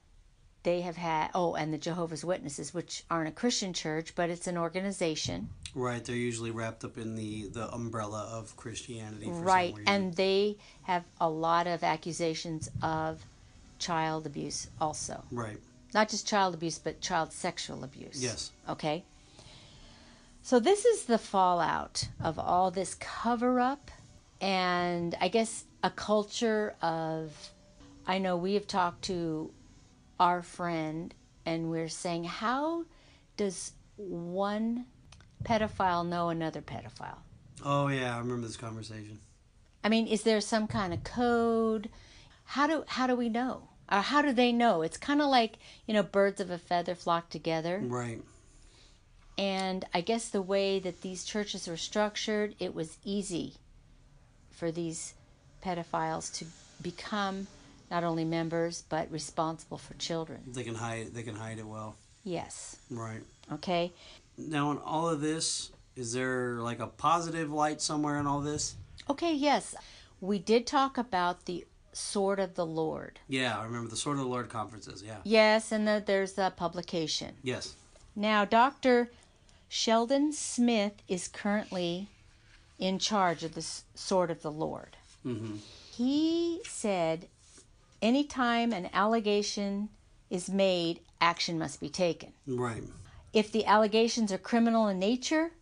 they 0.62 0.81
have 0.83 0.97
had, 0.97 1.31
oh, 1.35 1.55
and 1.55 1.73
the 1.73 1.79
Jehovah's 1.79 2.25
Witnesses, 2.25 2.75
which 2.75 3.05
aren't 3.11 3.29
a 3.29 3.33
Christian 3.33 3.73
church, 3.73 4.15
but 4.15 4.31
it's 4.31 4.47
an 4.47 4.59
organization. 4.59 5.49
Right. 5.75 6.05
They're 6.05 6.17
usually 6.17 6.50
wrapped 6.50 6.85
up 6.85 6.99
in 6.99 7.15
the 7.15 7.49
the 7.49 7.73
umbrella 7.73 8.29
of 8.33 8.57
Christianity. 8.57 9.26
For 9.26 9.33
right. 9.33 9.75
And 9.87 10.15
they 10.15 10.57
have 10.83 11.05
a 11.21 11.29
lot 11.29 11.67
of 11.67 11.85
accusations 11.85 12.69
of 12.83 13.25
child 13.78 14.26
abuse 14.26 14.68
also. 14.80 15.25
right. 15.30 15.59
Not 15.95 16.09
just 16.11 16.26
child 16.26 16.52
abuse, 16.52 16.78
but 16.78 17.00
child 17.00 17.33
sexual 17.33 17.83
abuse. 17.83 18.23
Yes. 18.23 18.50
Okay. 18.68 19.04
So 20.42 20.61
this 20.61 20.85
is 20.85 21.04
the 21.04 21.16
fallout 21.16 22.09
of 22.23 22.38
all 22.38 22.71
this 22.71 22.95
cover 22.95 23.61
up 23.61 23.90
and 24.40 25.14
I 25.21 25.28
guess 25.28 25.64
a 25.83 25.90
culture 25.90 26.75
of 26.83 27.33
I 28.06 28.18
know 28.18 28.37
we 28.37 28.54
have 28.54 28.66
talked 28.66 29.02
to 29.04 29.50
our 30.21 30.42
friend 30.42 31.14
and 31.45 31.71
we're 31.71 31.88
saying 31.88 32.25
how 32.25 32.85
does 33.37 33.73
one 33.97 34.87
pedophile 35.45 36.06
know 36.06 36.28
another 36.28 36.61
pedophile? 36.61 37.18
Oh 37.64 37.88
yeah, 37.88 38.14
I 38.14 38.18
remember 38.18 38.47
this 38.47 38.56
conversation. 38.56 39.18
I 39.83 39.88
mean, 39.88 40.06
is 40.06 40.23
there 40.23 40.40
some 40.40 40.66
kind 40.66 40.92
of 40.92 41.04
code? 41.04 41.88
How 42.47 42.67
do 42.67 42.85
how 42.87 43.07
do 43.07 43.15
we 43.15 43.29
know? 43.29 43.69
Or 43.91 44.00
how 44.00 44.23
do 44.23 44.33
they 44.33 44.53
know? 44.53 44.83
It's 44.83 44.97
kind 44.97 45.21
of 45.21 45.29
like, 45.29 45.59
you 45.87 45.95
know, 45.95 46.03
birds 46.03 46.41
of 46.41 46.50
a 46.50 46.59
feather 46.59 46.95
flock 46.95 47.31
together. 47.31 47.81
Right. 47.83 48.21
And 49.38 49.85
I 49.95 50.00
guess 50.00 50.29
the 50.29 50.43
way 50.43 50.79
that 50.81 51.03
these 51.03 51.25
churches 51.25 51.69
were 51.69 51.76
structured, 51.76 52.57
it 52.59 52.75
was 52.75 52.99
easy 53.05 53.55
for 54.50 54.73
these 54.73 55.15
pedophiles 55.62 56.35
to 56.38 56.47
become 56.83 57.47
not 57.91 58.03
only 58.03 58.25
members 58.25 58.83
but 58.88 59.11
responsible 59.11 59.79
for 59.79 59.95
children. 59.95 60.41
They 60.49 60.65
can 60.65 60.75
hide. 60.75 61.15
They 61.15 61.23
can 61.23 61.37
hide 61.37 61.59
it 61.59 61.67
well. 61.67 61.97
Yes. 62.25 62.76
Right. 62.91 63.23
Okay. 63.52 63.93
Now, 64.37 64.73
in 64.73 64.78
all 64.78 65.09
of 65.09 65.21
this, 65.21 65.71
is 65.95 66.13
there 66.13 66.59
like 66.61 66.80
a 66.80 66.87
positive 66.87 67.50
light 67.50 67.80
somewhere 67.80 68.19
in 68.19 68.26
all 68.26 68.41
this? 68.41 68.76
Okay, 69.09 69.32
yes. 69.32 69.75
We 70.21 70.39
did 70.39 70.67
talk 70.67 70.99
about 70.99 71.45
the 71.45 71.65
sword 71.97 72.39
of 72.39 72.54
the 72.54 72.67
Lord. 72.67 73.19
Yeah, 73.28 73.59
I 73.59 73.65
remember 73.65 73.89
the 73.89 73.97
Sword 73.97 74.19
of 74.19 74.25
the 74.25 74.28
Lord 74.28 74.49
conferences. 74.49 75.02
Yeah. 75.04 75.17
Yes, 75.25 75.73
and 75.73 75.89
the, 75.89 76.02
there's 76.04 76.35
the 76.35 76.52
publication. 76.54 77.35
Yes. 77.43 77.75
Now, 78.15 78.45
Dr. 78.45 79.11
Shelton 79.69 80.32
Smith 80.32 80.93
is 81.09 81.28
currently 81.28 82.09
in 82.78 82.99
charge 82.99 83.43
of 83.45 83.54
the 83.54 83.67
sword 83.95 84.30
of 84.30 84.43
the 84.43 84.50
Lord. 84.50 84.97
Mm-hmm. 85.25 85.56
He 85.91 86.61
said 86.65 87.28
anytime 88.02 88.73
an 88.73 88.91
allegation 88.93 89.89
is 90.28 90.50
made, 90.50 91.00
action 91.21 91.59
must 91.59 91.80
be 91.80 91.89
taken. 91.89 92.32
Right. 92.47 92.82
If 93.32 93.50
the 93.50 93.65
allegations 93.65 94.32
are 94.32 94.39
criminal 94.39 94.89
in 94.89 94.99
nature, 94.99 95.52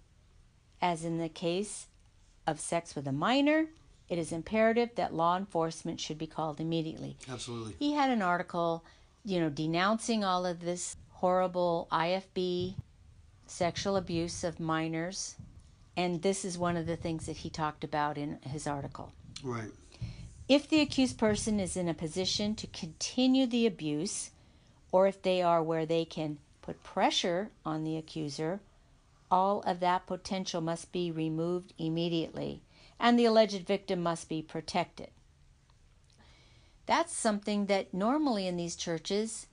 as 0.83 1.05
in 1.05 1.19
the 1.19 1.29
case 1.29 1.87
of 2.47 2.61
sex 2.61 2.95
with 2.95 3.07
a 3.07 3.13
minor, 3.13 3.67
it 4.09 4.19
is 4.19 4.33
imperative 4.33 4.91
that 4.97 5.15
law 5.15 5.37
enforcement 5.37 6.01
should 6.01 6.19
be 6.19 6.27
called 6.27 6.61
immediately. 6.61 7.17
Absolutely. 7.31 7.75
He 7.79 7.93
had 7.93 8.11
an 8.11 8.23
article, 8.23 8.85
you 9.25 9.41
know, 9.41 9.49
denouncing 9.49 10.23
all 10.25 10.45
of 10.45 10.61
this 10.61 10.97
horrible 11.13 11.89
IFB 11.91 12.75
sexual 13.47 13.97
abuse 13.97 14.45
of 14.45 14.61
minors. 14.61 15.37
And 15.97 16.23
this 16.23 16.45
is 16.45 16.59
one 16.59 16.77
of 16.77 16.87
the 16.87 16.97
things 16.97 17.27
that 17.27 17.39
he 17.39 17.51
talked 17.51 17.85
about 17.85 18.19
in 18.19 18.39
his 18.43 18.67
article. 18.67 19.13
Right. 19.43 19.71
If 20.49 20.69
the 20.69 20.81
accused 20.81 21.19
person 21.19 21.59
is 21.59 21.77
in 21.77 21.89
a 21.89 21.95
position 21.95 22.55
to 22.57 22.67
continue 22.67 23.47
the 23.47 23.67
abuse, 23.67 24.31
or 24.93 25.07
if 25.07 25.23
they 25.23 25.41
are 25.41 25.63
where 25.63 25.87
they 25.87 26.05
can 26.05 26.39
put 26.61 26.83
pressure 26.83 27.51
on 27.65 27.85
the 27.85 27.97
accuser, 27.97 28.61
all 29.31 29.63
of 29.63 29.81
that 29.81 30.07
potential 30.07 30.61
must 30.61 30.93
be 30.93 31.11
removed 31.11 31.73
immediately, 31.79 32.61
and 33.01 33.19
the 33.19 33.25
alleged 33.25 33.67
victim 33.67 34.03
must 34.03 34.29
be 34.29 34.43
protected. 34.43 35.11
That's 36.87 37.13
something 37.15 37.67
that 37.67 37.95
normally 37.95 38.47
in 38.47 38.57
these 38.57 38.77
churches, 38.77 39.47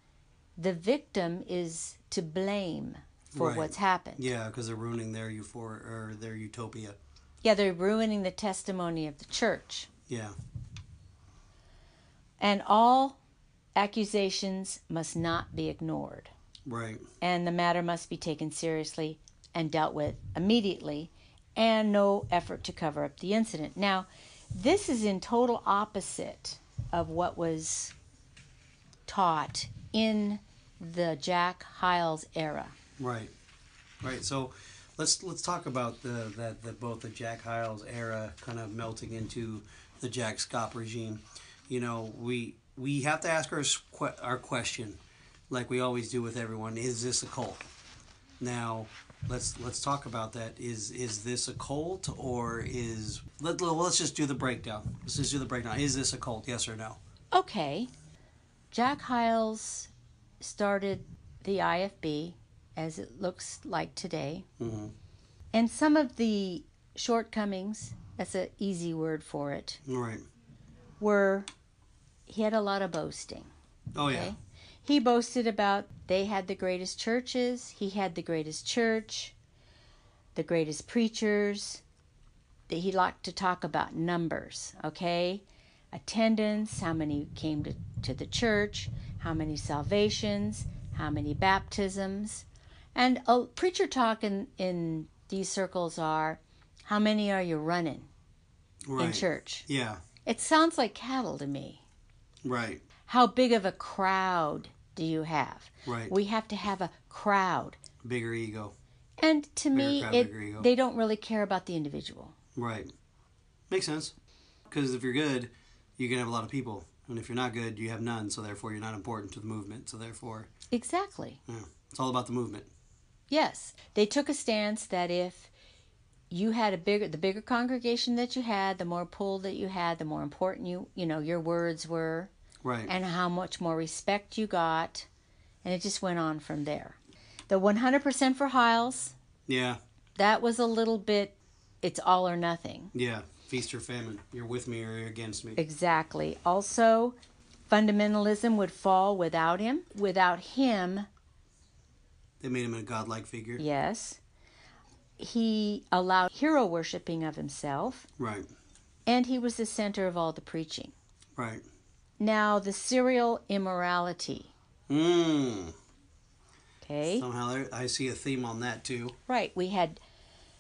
the 0.58 0.74
victim 0.74 1.44
is 1.48 1.98
to 2.10 2.22
blame 2.22 2.98
for 3.30 3.48
Right. 3.50 3.58
what's 3.58 3.78
happened. 3.78 4.18
Yeah, 4.20 4.48
because 4.48 4.68
they're 4.68 4.76
ruining 4.76 5.14
their 5.14 5.30
euphor 5.30 5.82
or 5.86 6.16
their 6.20 6.36
utopia. 6.36 6.96
Yeah, 7.42 7.54
they're 7.54 7.74
ruining 7.74 8.24
the 8.24 8.32
testimony 8.32 9.08
of 9.08 9.18
the 9.18 9.26
church. 9.26 9.88
Yeah. 10.08 10.32
And 12.40 12.62
all 12.68 13.18
accusations 13.76 14.82
must 14.90 15.16
not 15.16 15.56
be 15.56 15.70
ignored, 15.70 16.30
Right. 16.66 17.00
and 17.22 17.48
the 17.48 17.52
matter 17.52 17.82
must 17.82 18.10
be 18.10 18.18
taken 18.18 18.52
seriously 18.52 19.20
and 19.54 19.72
dealt 19.72 19.94
with 19.94 20.16
immediately, 20.36 21.12
and 21.56 21.92
no 21.92 22.26
effort 22.32 22.64
to 22.66 22.72
cover 22.72 23.04
up 23.04 23.20
the 23.20 23.34
incident. 23.34 23.76
Now, 23.76 24.06
this 24.54 24.90
is 24.90 25.04
in 25.04 25.20
total 25.20 25.64
opposite 25.66 26.58
of 26.92 27.10
what 27.10 27.38
was 27.38 27.94
taught 29.08 29.68
in 29.94 30.40
the 30.80 31.18
Jack 31.20 31.64
Hyles 31.64 32.26
era. 32.36 32.68
Right. 33.00 33.30
Right. 34.04 34.24
So 34.24 34.52
let's 34.98 35.24
let's 35.24 35.42
talk 35.42 35.66
about 35.66 36.02
the 36.04 36.32
that 36.38 36.64
the 36.64 36.72
both 36.72 37.02
the 37.02 37.10
Jack 37.10 37.44
Hyles 37.44 37.84
era 37.86 38.34
kind 38.42 38.60
of 38.60 38.72
melting 38.72 39.14
into 39.14 39.62
the 40.00 40.10
Jack 40.10 40.38
Schaap 40.38 40.76
regime. 40.76 41.20
You 41.70 41.80
know, 41.80 42.14
we 42.18 42.56
we 42.78 43.02
have 43.02 43.22
to 43.22 43.30
ask 43.30 43.52
our 43.54 43.64
our 44.22 44.38
question, 44.38 44.98
like 45.50 45.70
we 45.70 45.80
always 45.80 46.10
do 46.10 46.22
with 46.22 46.38
everyone: 46.38 46.78
Is 46.78 47.04
this 47.04 47.24
a 47.24 47.28
cult? 47.28 47.58
Now, 48.40 48.88
let's 49.28 49.60
let's 49.60 49.82
talk 49.82 50.06
about 50.06 50.34
that. 50.34 50.60
Is 50.60 50.92
is 50.92 51.24
this 51.24 51.48
a 51.48 51.54
cult 51.54 52.10
or 52.18 52.64
is 52.66 53.22
let 53.40 53.62
let's 53.62 53.98
just 53.98 54.16
do 54.16 54.26
the 54.26 54.34
breakdown. 54.34 54.96
Let's 55.02 55.18
just 55.18 55.32
do 55.32 55.40
the 55.40 55.46
breakdown. 55.46 55.80
Is 55.80 55.96
this 55.96 56.14
a 56.14 56.18
cult? 56.18 56.48
Yes 56.48 56.68
or 56.68 56.76
no? 56.76 56.98
Okay. 57.34 57.88
Jack 58.72 59.02
Hyles 59.02 59.90
started 60.40 61.04
the 61.44 61.58
IFB 61.58 62.34
as 62.78 63.00
it 63.00 63.20
looks 63.22 63.60
like 63.66 63.94
today. 63.96 64.46
Mm-hmm. 64.62 64.88
And 65.54 65.70
some 65.70 65.98
of 65.98 66.16
the 66.16 66.64
shortcomings, 66.96 67.94
that's 68.18 68.36
an 68.36 68.48
easy 68.58 68.94
word 68.94 69.24
for 69.24 69.52
it, 69.52 69.80
Right. 69.86 70.20
were 71.00 71.46
he 72.26 72.44
had 72.44 72.54
a 72.54 72.62
lot 72.62 72.82
of 72.82 72.92
boasting. 72.92 73.44
Oh 73.96 74.08
yeah. 74.08 74.22
Okay. 74.22 74.36
He 74.84 75.00
boasted 75.00 75.48
about 75.48 75.88
they 76.08 76.26
had 76.26 76.48
the 76.48 76.56
greatest 76.56 77.00
churches, 77.00 77.70
he 77.78 77.90
had 77.92 78.16
the 78.16 78.22
greatest 78.22 78.66
church, 78.66 79.34
the 80.36 80.44
greatest 80.44 80.88
preachers. 80.88 81.82
That 82.70 82.78
He 82.78 82.92
liked 82.94 83.26
to 83.26 83.34
talk 83.34 83.66
about 83.66 83.96
numbers, 83.96 84.74
okay? 84.82 85.44
Attendance, 85.92 86.80
how 86.80 86.94
many 86.94 87.28
came 87.36 87.64
to, 87.66 87.74
to 88.04 88.14
the 88.14 88.26
church, 88.26 88.90
how 89.20 89.34
many 89.34 89.58
salvations, 89.58 90.68
how 90.94 91.10
many 91.10 91.34
baptisms. 91.34 92.46
And 92.96 93.22
a 93.28 93.42
preacher 93.44 93.88
talk 93.88 94.24
in, 94.24 94.48
in 94.58 95.08
these 95.28 95.50
circles 95.50 96.00
are 96.00 96.40
how 96.84 96.98
many 97.00 97.30
are 97.30 97.42
you 97.42 97.58
running 97.58 98.06
Right. 98.88 99.08
in 99.08 99.12
church? 99.14 99.66
Yeah. 99.68 99.98
It 100.26 100.40
sounds 100.40 100.78
like 100.78 100.94
cattle 100.94 101.38
to 101.40 101.48
me. 101.48 101.82
Right. 102.46 102.82
How 103.12 103.28
big 103.28 103.52
of 103.52 103.66
a 103.66 103.74
crowd 103.74 104.70
do 104.96 105.04
you 105.04 105.24
have? 105.24 105.70
Right. 105.86 106.10
We 106.10 106.24
have 106.28 106.48
to 106.48 106.56
have 106.56 106.80
a 106.80 106.90
crowd. 107.10 107.76
Bigger 108.08 108.34
ego. 108.34 108.72
And 109.18 109.54
to 109.58 109.70
me, 109.70 110.00
crowd, 110.00 110.16
it, 110.16 110.64
they 110.64 110.76
don't 110.76 110.96
really 110.96 111.18
care 111.18 111.44
about 111.44 111.66
the 111.66 111.76
individual. 111.76 112.32
Right. 112.56 112.90
Makes 113.70 113.88
sense. 113.88 114.14
Because 114.64 114.94
if 114.94 115.04
you're 115.04 115.12
good, 115.12 115.50
you 115.98 116.08
can 116.08 116.20
have 116.20 116.30
a 116.30 116.32
lot 116.32 116.46
of 116.46 116.50
people. 116.50 116.86
And 117.10 117.20
if 117.20 117.28
you're 117.28 117.36
not 117.36 117.54
good, 117.54 117.78
you 117.78 117.90
have 117.90 118.00
none. 118.00 118.30
So 118.30 118.42
therefore, 118.42 118.72
you're 118.72 118.80
not 118.80 118.94
important 118.94 119.34
to 119.34 119.42
the 119.42 119.46
movement. 119.46 119.90
So 119.90 119.98
therefore, 119.98 120.48
Exactly. 120.72 121.42
yeah, 121.50 121.66
it's 121.90 122.00
all 122.00 122.10
about 122.10 122.28
the 122.28 122.34
movement. 122.34 122.64
Yes. 123.28 123.74
They 123.94 124.06
took 124.06 124.30
a 124.30 124.34
stance 124.34 124.86
that 124.86 125.12
if 125.12 125.52
you 126.30 126.52
had 126.52 126.74
a 126.74 126.78
bigger 126.78 127.10
the 127.10 127.18
bigger 127.18 127.42
congregation 127.42 128.16
that 128.16 128.38
you 128.38 128.42
had, 128.42 128.78
the 128.78 128.86
more 128.86 129.06
pull 129.06 129.38
that 129.40 129.58
you 129.58 129.68
had, 129.68 130.00
the 130.00 130.06
more 130.06 130.24
important 130.24 130.66
you 130.66 130.88
you 130.96 131.06
know, 131.06 131.20
your 131.20 131.42
words 131.42 131.86
were 131.90 132.30
Right. 132.64 132.86
and 132.90 133.04
how 133.06 133.28
much 133.30 133.60
more 133.62 133.76
respect 133.76 134.38
you 134.38 134.48
got. 134.48 135.06
And 135.66 135.74
it 135.74 135.82
just 135.82 136.02
went 136.02 136.20
on 136.20 136.40
from 136.40 136.64
there. 136.64 136.96
The 137.48 137.60
100% 137.60 138.36
for 138.36 138.48
Hyles, 138.48 139.14
yeah. 139.48 139.76
that 140.18 140.42
was 140.42 140.58
a 140.60 140.66
little 140.66 140.98
bit, 140.98 141.36
it's 141.82 142.00
all 142.00 142.28
or 142.28 142.36
nothing. 142.38 142.90
Yeah. 142.94 143.22
Feast 143.48 143.74
or 143.74 143.80
famine. 143.80 144.20
You're 144.32 144.46
with 144.46 144.68
me 144.68 144.84
or 144.84 144.98
you're 144.98 145.08
against 145.08 145.44
me. 145.44 145.54
Exactly. 145.58 146.38
Also, 146.46 147.14
fundamentalism 147.70 148.56
would 148.56 148.72
fall 148.72 149.18
without 149.18 149.60
him. 149.60 149.82
Without 149.96 150.40
him, 150.40 151.02
They 152.42 152.50
made 152.50 152.66
him 152.66 152.74
a 152.74 152.82
godlike 152.82 153.26
figure. 153.28 153.58
yes, 153.60 154.20
he 155.18 155.84
allowed 155.92 156.32
hero 156.32 156.66
worshiping 156.66 157.24
of 157.24 157.36
himself, 157.36 158.08
Right. 158.18 158.46
and 159.06 159.26
he 159.28 159.38
was 159.38 159.58
the 159.58 159.66
center 159.66 160.08
of 160.08 160.18
all 160.18 160.32
the 160.32 160.42
preaching. 160.42 160.92
Right. 161.36 161.62
Now, 162.22 162.60
the 162.60 162.72
serial 162.72 163.42
immorality. 163.50 164.46
Mmm. 164.92 165.74
Okay. 166.84 167.20
Somehow 167.20 167.64
I 167.74 167.88
see 167.88 168.10
a 168.10 168.12
theme 168.12 168.46
on 168.46 168.60
that 168.60 168.84
too. 168.84 169.10
Right. 169.28 169.52
We 169.56 169.70
had 169.70 170.00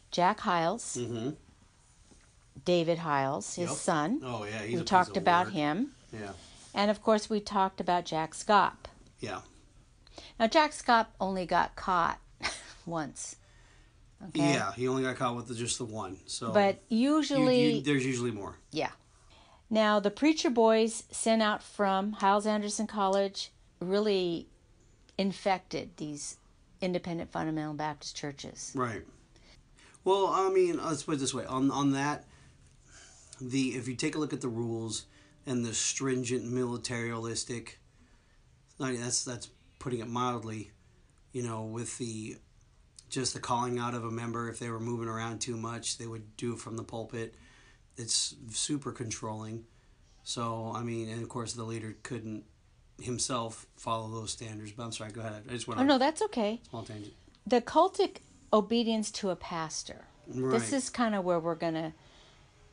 Jack 0.09 0.39
Hyles, 0.39 0.97
Mm-hmm. 0.99 1.29
David 2.65 2.97
Hyles, 2.97 3.55
his 3.55 3.69
Yep. 3.69 3.77
son. 3.77 4.21
Oh 4.23 4.43
yeah, 4.43 4.63
he's 4.63 4.79
we 4.79 4.85
talked 4.85 5.17
about 5.17 5.51
him. 5.51 5.91
Yeah. 6.11 6.31
And 6.73 6.89
of 6.89 7.03
course, 7.03 7.29
we 7.29 7.39
talked 7.39 7.79
about 7.79 8.05
Jack 8.05 8.33
Schaap. 8.33 8.85
Yeah. 9.19 9.41
Now, 10.39 10.47
Jack 10.47 10.71
Schaap 10.71 11.07
only 11.19 11.45
got 11.45 11.75
caught 11.75 12.19
once. 12.87 13.35
Okay. 14.29 14.53
Yeah. 14.53 14.71
He 14.73 14.87
only 14.87 15.03
got 15.03 15.15
caught 15.15 15.35
with 15.35 15.47
the, 15.47 15.53
just 15.55 15.77
the 15.77 15.85
one. 15.85 16.17
So. 16.25 16.51
But 16.51 16.81
you- 16.89 17.17
usually, 17.17 17.73
you- 17.75 17.81
there's 17.81 18.05
usually 18.05 18.31
more. 18.31 18.57
yeah. 18.71 18.89
Now, 19.73 20.01
the 20.01 20.11
preacher 20.11 20.49
boys 20.49 21.05
sent 21.11 21.41
out 21.41 21.63
from 21.63 22.11
Hyles 22.11 22.45
Anderson 22.45 22.87
College 22.87 23.51
really 23.79 24.49
infected 25.17 25.95
these 25.95 26.35
independent 26.81 27.31
fundamental 27.31 27.73
Baptist 27.73 28.17
churches. 28.17 28.73
Right. 28.75 29.03
Well, 30.03 30.27
I 30.27 30.49
mean, 30.49 30.77
let's 30.83 31.03
put 31.03 31.15
it 31.15 31.19
this 31.19 31.33
way: 31.33 31.45
on 31.45 31.71
on 31.71 31.93
that, 31.93 32.25
the 33.39 33.69
if 33.69 33.87
you 33.87 33.95
take 33.95 34.15
a 34.15 34.19
look 34.19 34.33
at 34.33 34.41
the 34.41 34.49
rules 34.49 35.05
and 35.45 35.63
the 35.63 35.73
stringent 35.73 36.51
militaristic, 36.51 37.79
that's 38.77 39.23
that's 39.23 39.47
putting 39.79 39.99
it 39.99 40.09
mildly, 40.09 40.71
you 41.31 41.43
know, 41.43 41.63
with 41.63 41.97
the 41.97 42.35
just 43.09 43.33
the 43.33 43.39
calling 43.39 43.79
out 43.79 43.93
of 43.93 44.03
a 44.03 44.11
member 44.11 44.49
if 44.49 44.59
they 44.59 44.69
were 44.69 44.81
moving 44.81 45.07
around 45.07 45.39
too 45.39 45.55
much, 45.55 45.97
they 45.97 46.07
would 46.07 46.35
do 46.35 46.53
it 46.53 46.59
from 46.59 46.75
the 46.75 46.83
pulpit. 46.83 47.35
It's 47.97 48.35
super 48.49 48.91
controlling. 48.91 49.65
So 50.23 50.71
I 50.75 50.83
mean, 50.83 51.09
and 51.09 51.21
of 51.21 51.29
course, 51.29 51.53
the 51.53 51.63
leader 51.63 51.95
couldn't 52.03 52.43
himself 53.01 53.65
follow 53.75 54.09
those 54.09 54.31
standards. 54.31 54.71
But 54.71 54.83
I'm 54.83 54.91
sorry, 54.91 55.11
go 55.11 55.21
ahead. 55.21 55.43
I 55.49 55.53
just 55.53 55.67
went 55.67 55.79
Oh, 55.79 55.81
on 55.81 55.87
no, 55.87 55.97
that's 55.97 56.21
okay. 56.23 56.61
small 56.69 56.83
tangent. 56.83 57.13
The 57.47 57.61
cultic 57.61 58.17
obedience 58.53 59.09
to 59.11 59.29
a 59.29 59.35
pastor. 59.35 60.05
Right. 60.27 60.59
This 60.59 60.71
is 60.73 60.89
kind 60.89 61.15
of 61.15 61.23
where 61.23 61.39
we're 61.39 61.55
going 61.55 61.73
to 61.73 61.93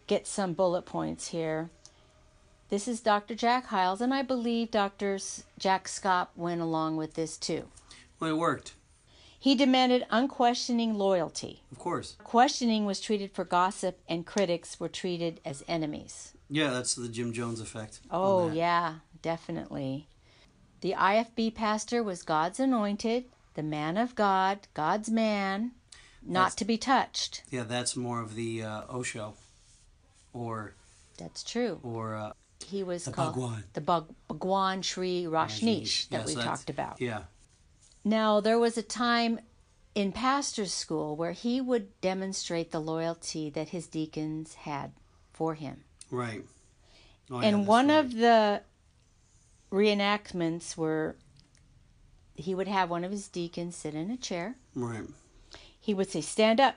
get 0.06 0.26
some 0.26 0.52
bullet 0.52 0.82
points 0.82 1.28
here. 1.28 1.70
This 2.68 2.86
is 2.86 3.00
Dr. 3.00 3.34
Jack 3.34 3.66
Hyles, 3.68 4.02
and 4.02 4.12
I 4.12 4.20
believe 4.22 4.70
Dr. 4.70 5.18
Jack 5.58 5.86
Schaap 5.86 6.28
went 6.36 6.60
along 6.60 6.98
with 6.98 7.14
this 7.14 7.38
too. 7.38 7.64
well, 8.20 8.30
it 8.30 8.36
worked, 8.36 8.74
He 9.38 9.54
demanded 9.54 10.04
unquestioning 10.10 10.94
loyalty. 10.94 11.62
of 11.70 11.78
course. 11.78 12.16
Questioning 12.24 12.84
was 12.84 13.00
treated 13.00 13.30
for 13.32 13.44
gossip, 13.44 14.00
and 14.08 14.26
critics 14.26 14.80
were 14.80 14.88
treated 14.88 15.40
as 15.44 15.62
enemies. 15.68 16.32
Yeah, 16.50 16.70
that's 16.70 16.94
the 16.94 17.08
Jim 17.08 17.32
Jones 17.32 17.60
effect. 17.60 18.00
Oh, 18.10 18.50
yeah, 18.50 18.96
definitely. 19.22 20.08
The 20.80 20.94
IFB 20.94 21.54
pastor 21.54 22.02
was 22.02 22.22
God's 22.22 22.58
anointed, 22.58 23.26
the 23.54 23.62
man 23.62 23.96
of 23.96 24.14
God, 24.14 24.66
God's 24.74 25.08
man, 25.10 25.72
not 26.22 26.32
That's- 26.40 26.54
to 26.56 26.64
be 26.64 26.78
touched. 26.78 27.42
Yeah, 27.50 27.62
that's 27.64 27.96
more 27.96 28.20
of 28.20 28.34
the 28.34 28.62
uh, 28.64 28.82
Osho, 28.88 29.34
or 30.32 30.74
That's 31.16 31.42
true. 31.44 31.80
or 31.82 32.14
uh, 32.16 32.32
He 32.64 32.82
was 32.82 33.04
The 33.04 33.12
called 33.12 33.34
Bhagwan. 33.34 33.64
the 33.72 33.80
Bhagwan 33.80 34.82
Sri 34.82 35.24
Rajneesh 35.24 36.08
that 36.08 36.26
Yes, 36.26 36.36
we 36.36 36.42
talked 36.42 36.70
about. 36.70 37.00
Yeah, 37.00 37.22
Now, 38.04 38.40
there 38.40 38.58
was 38.58 38.78
a 38.78 38.82
time 38.82 39.40
in 39.94 40.12
pastor's 40.12 40.72
school 40.72 41.16
where 41.16 41.32
he 41.32 41.60
would 41.60 42.00
demonstrate 42.00 42.70
the 42.70 42.80
loyalty 42.80 43.50
that 43.50 43.70
his 43.70 43.86
deacons 43.86 44.54
had 44.54 44.92
for 45.32 45.54
him. 45.54 45.84
right. 46.10 46.44
Oh, 47.30 47.40
and 47.40 47.58
that's 47.60 47.68
one 47.68 47.88
right. 47.88 47.98
of 47.98 48.14
the 48.14 48.62
reenactments 49.70 50.76
were 50.76 51.16
he 52.34 52.54
would 52.54 52.68
have 52.68 52.88
one 52.88 53.04
of 53.04 53.10
his 53.10 53.28
deacons 53.28 53.76
sit 53.76 53.94
in 53.94 54.10
a 54.10 54.16
chair. 54.16 54.54
right, 54.74 55.02
He 55.80 55.92
would 55.92 56.08
say, 56.10 56.20
Stand 56.20 56.60
up. 56.60 56.76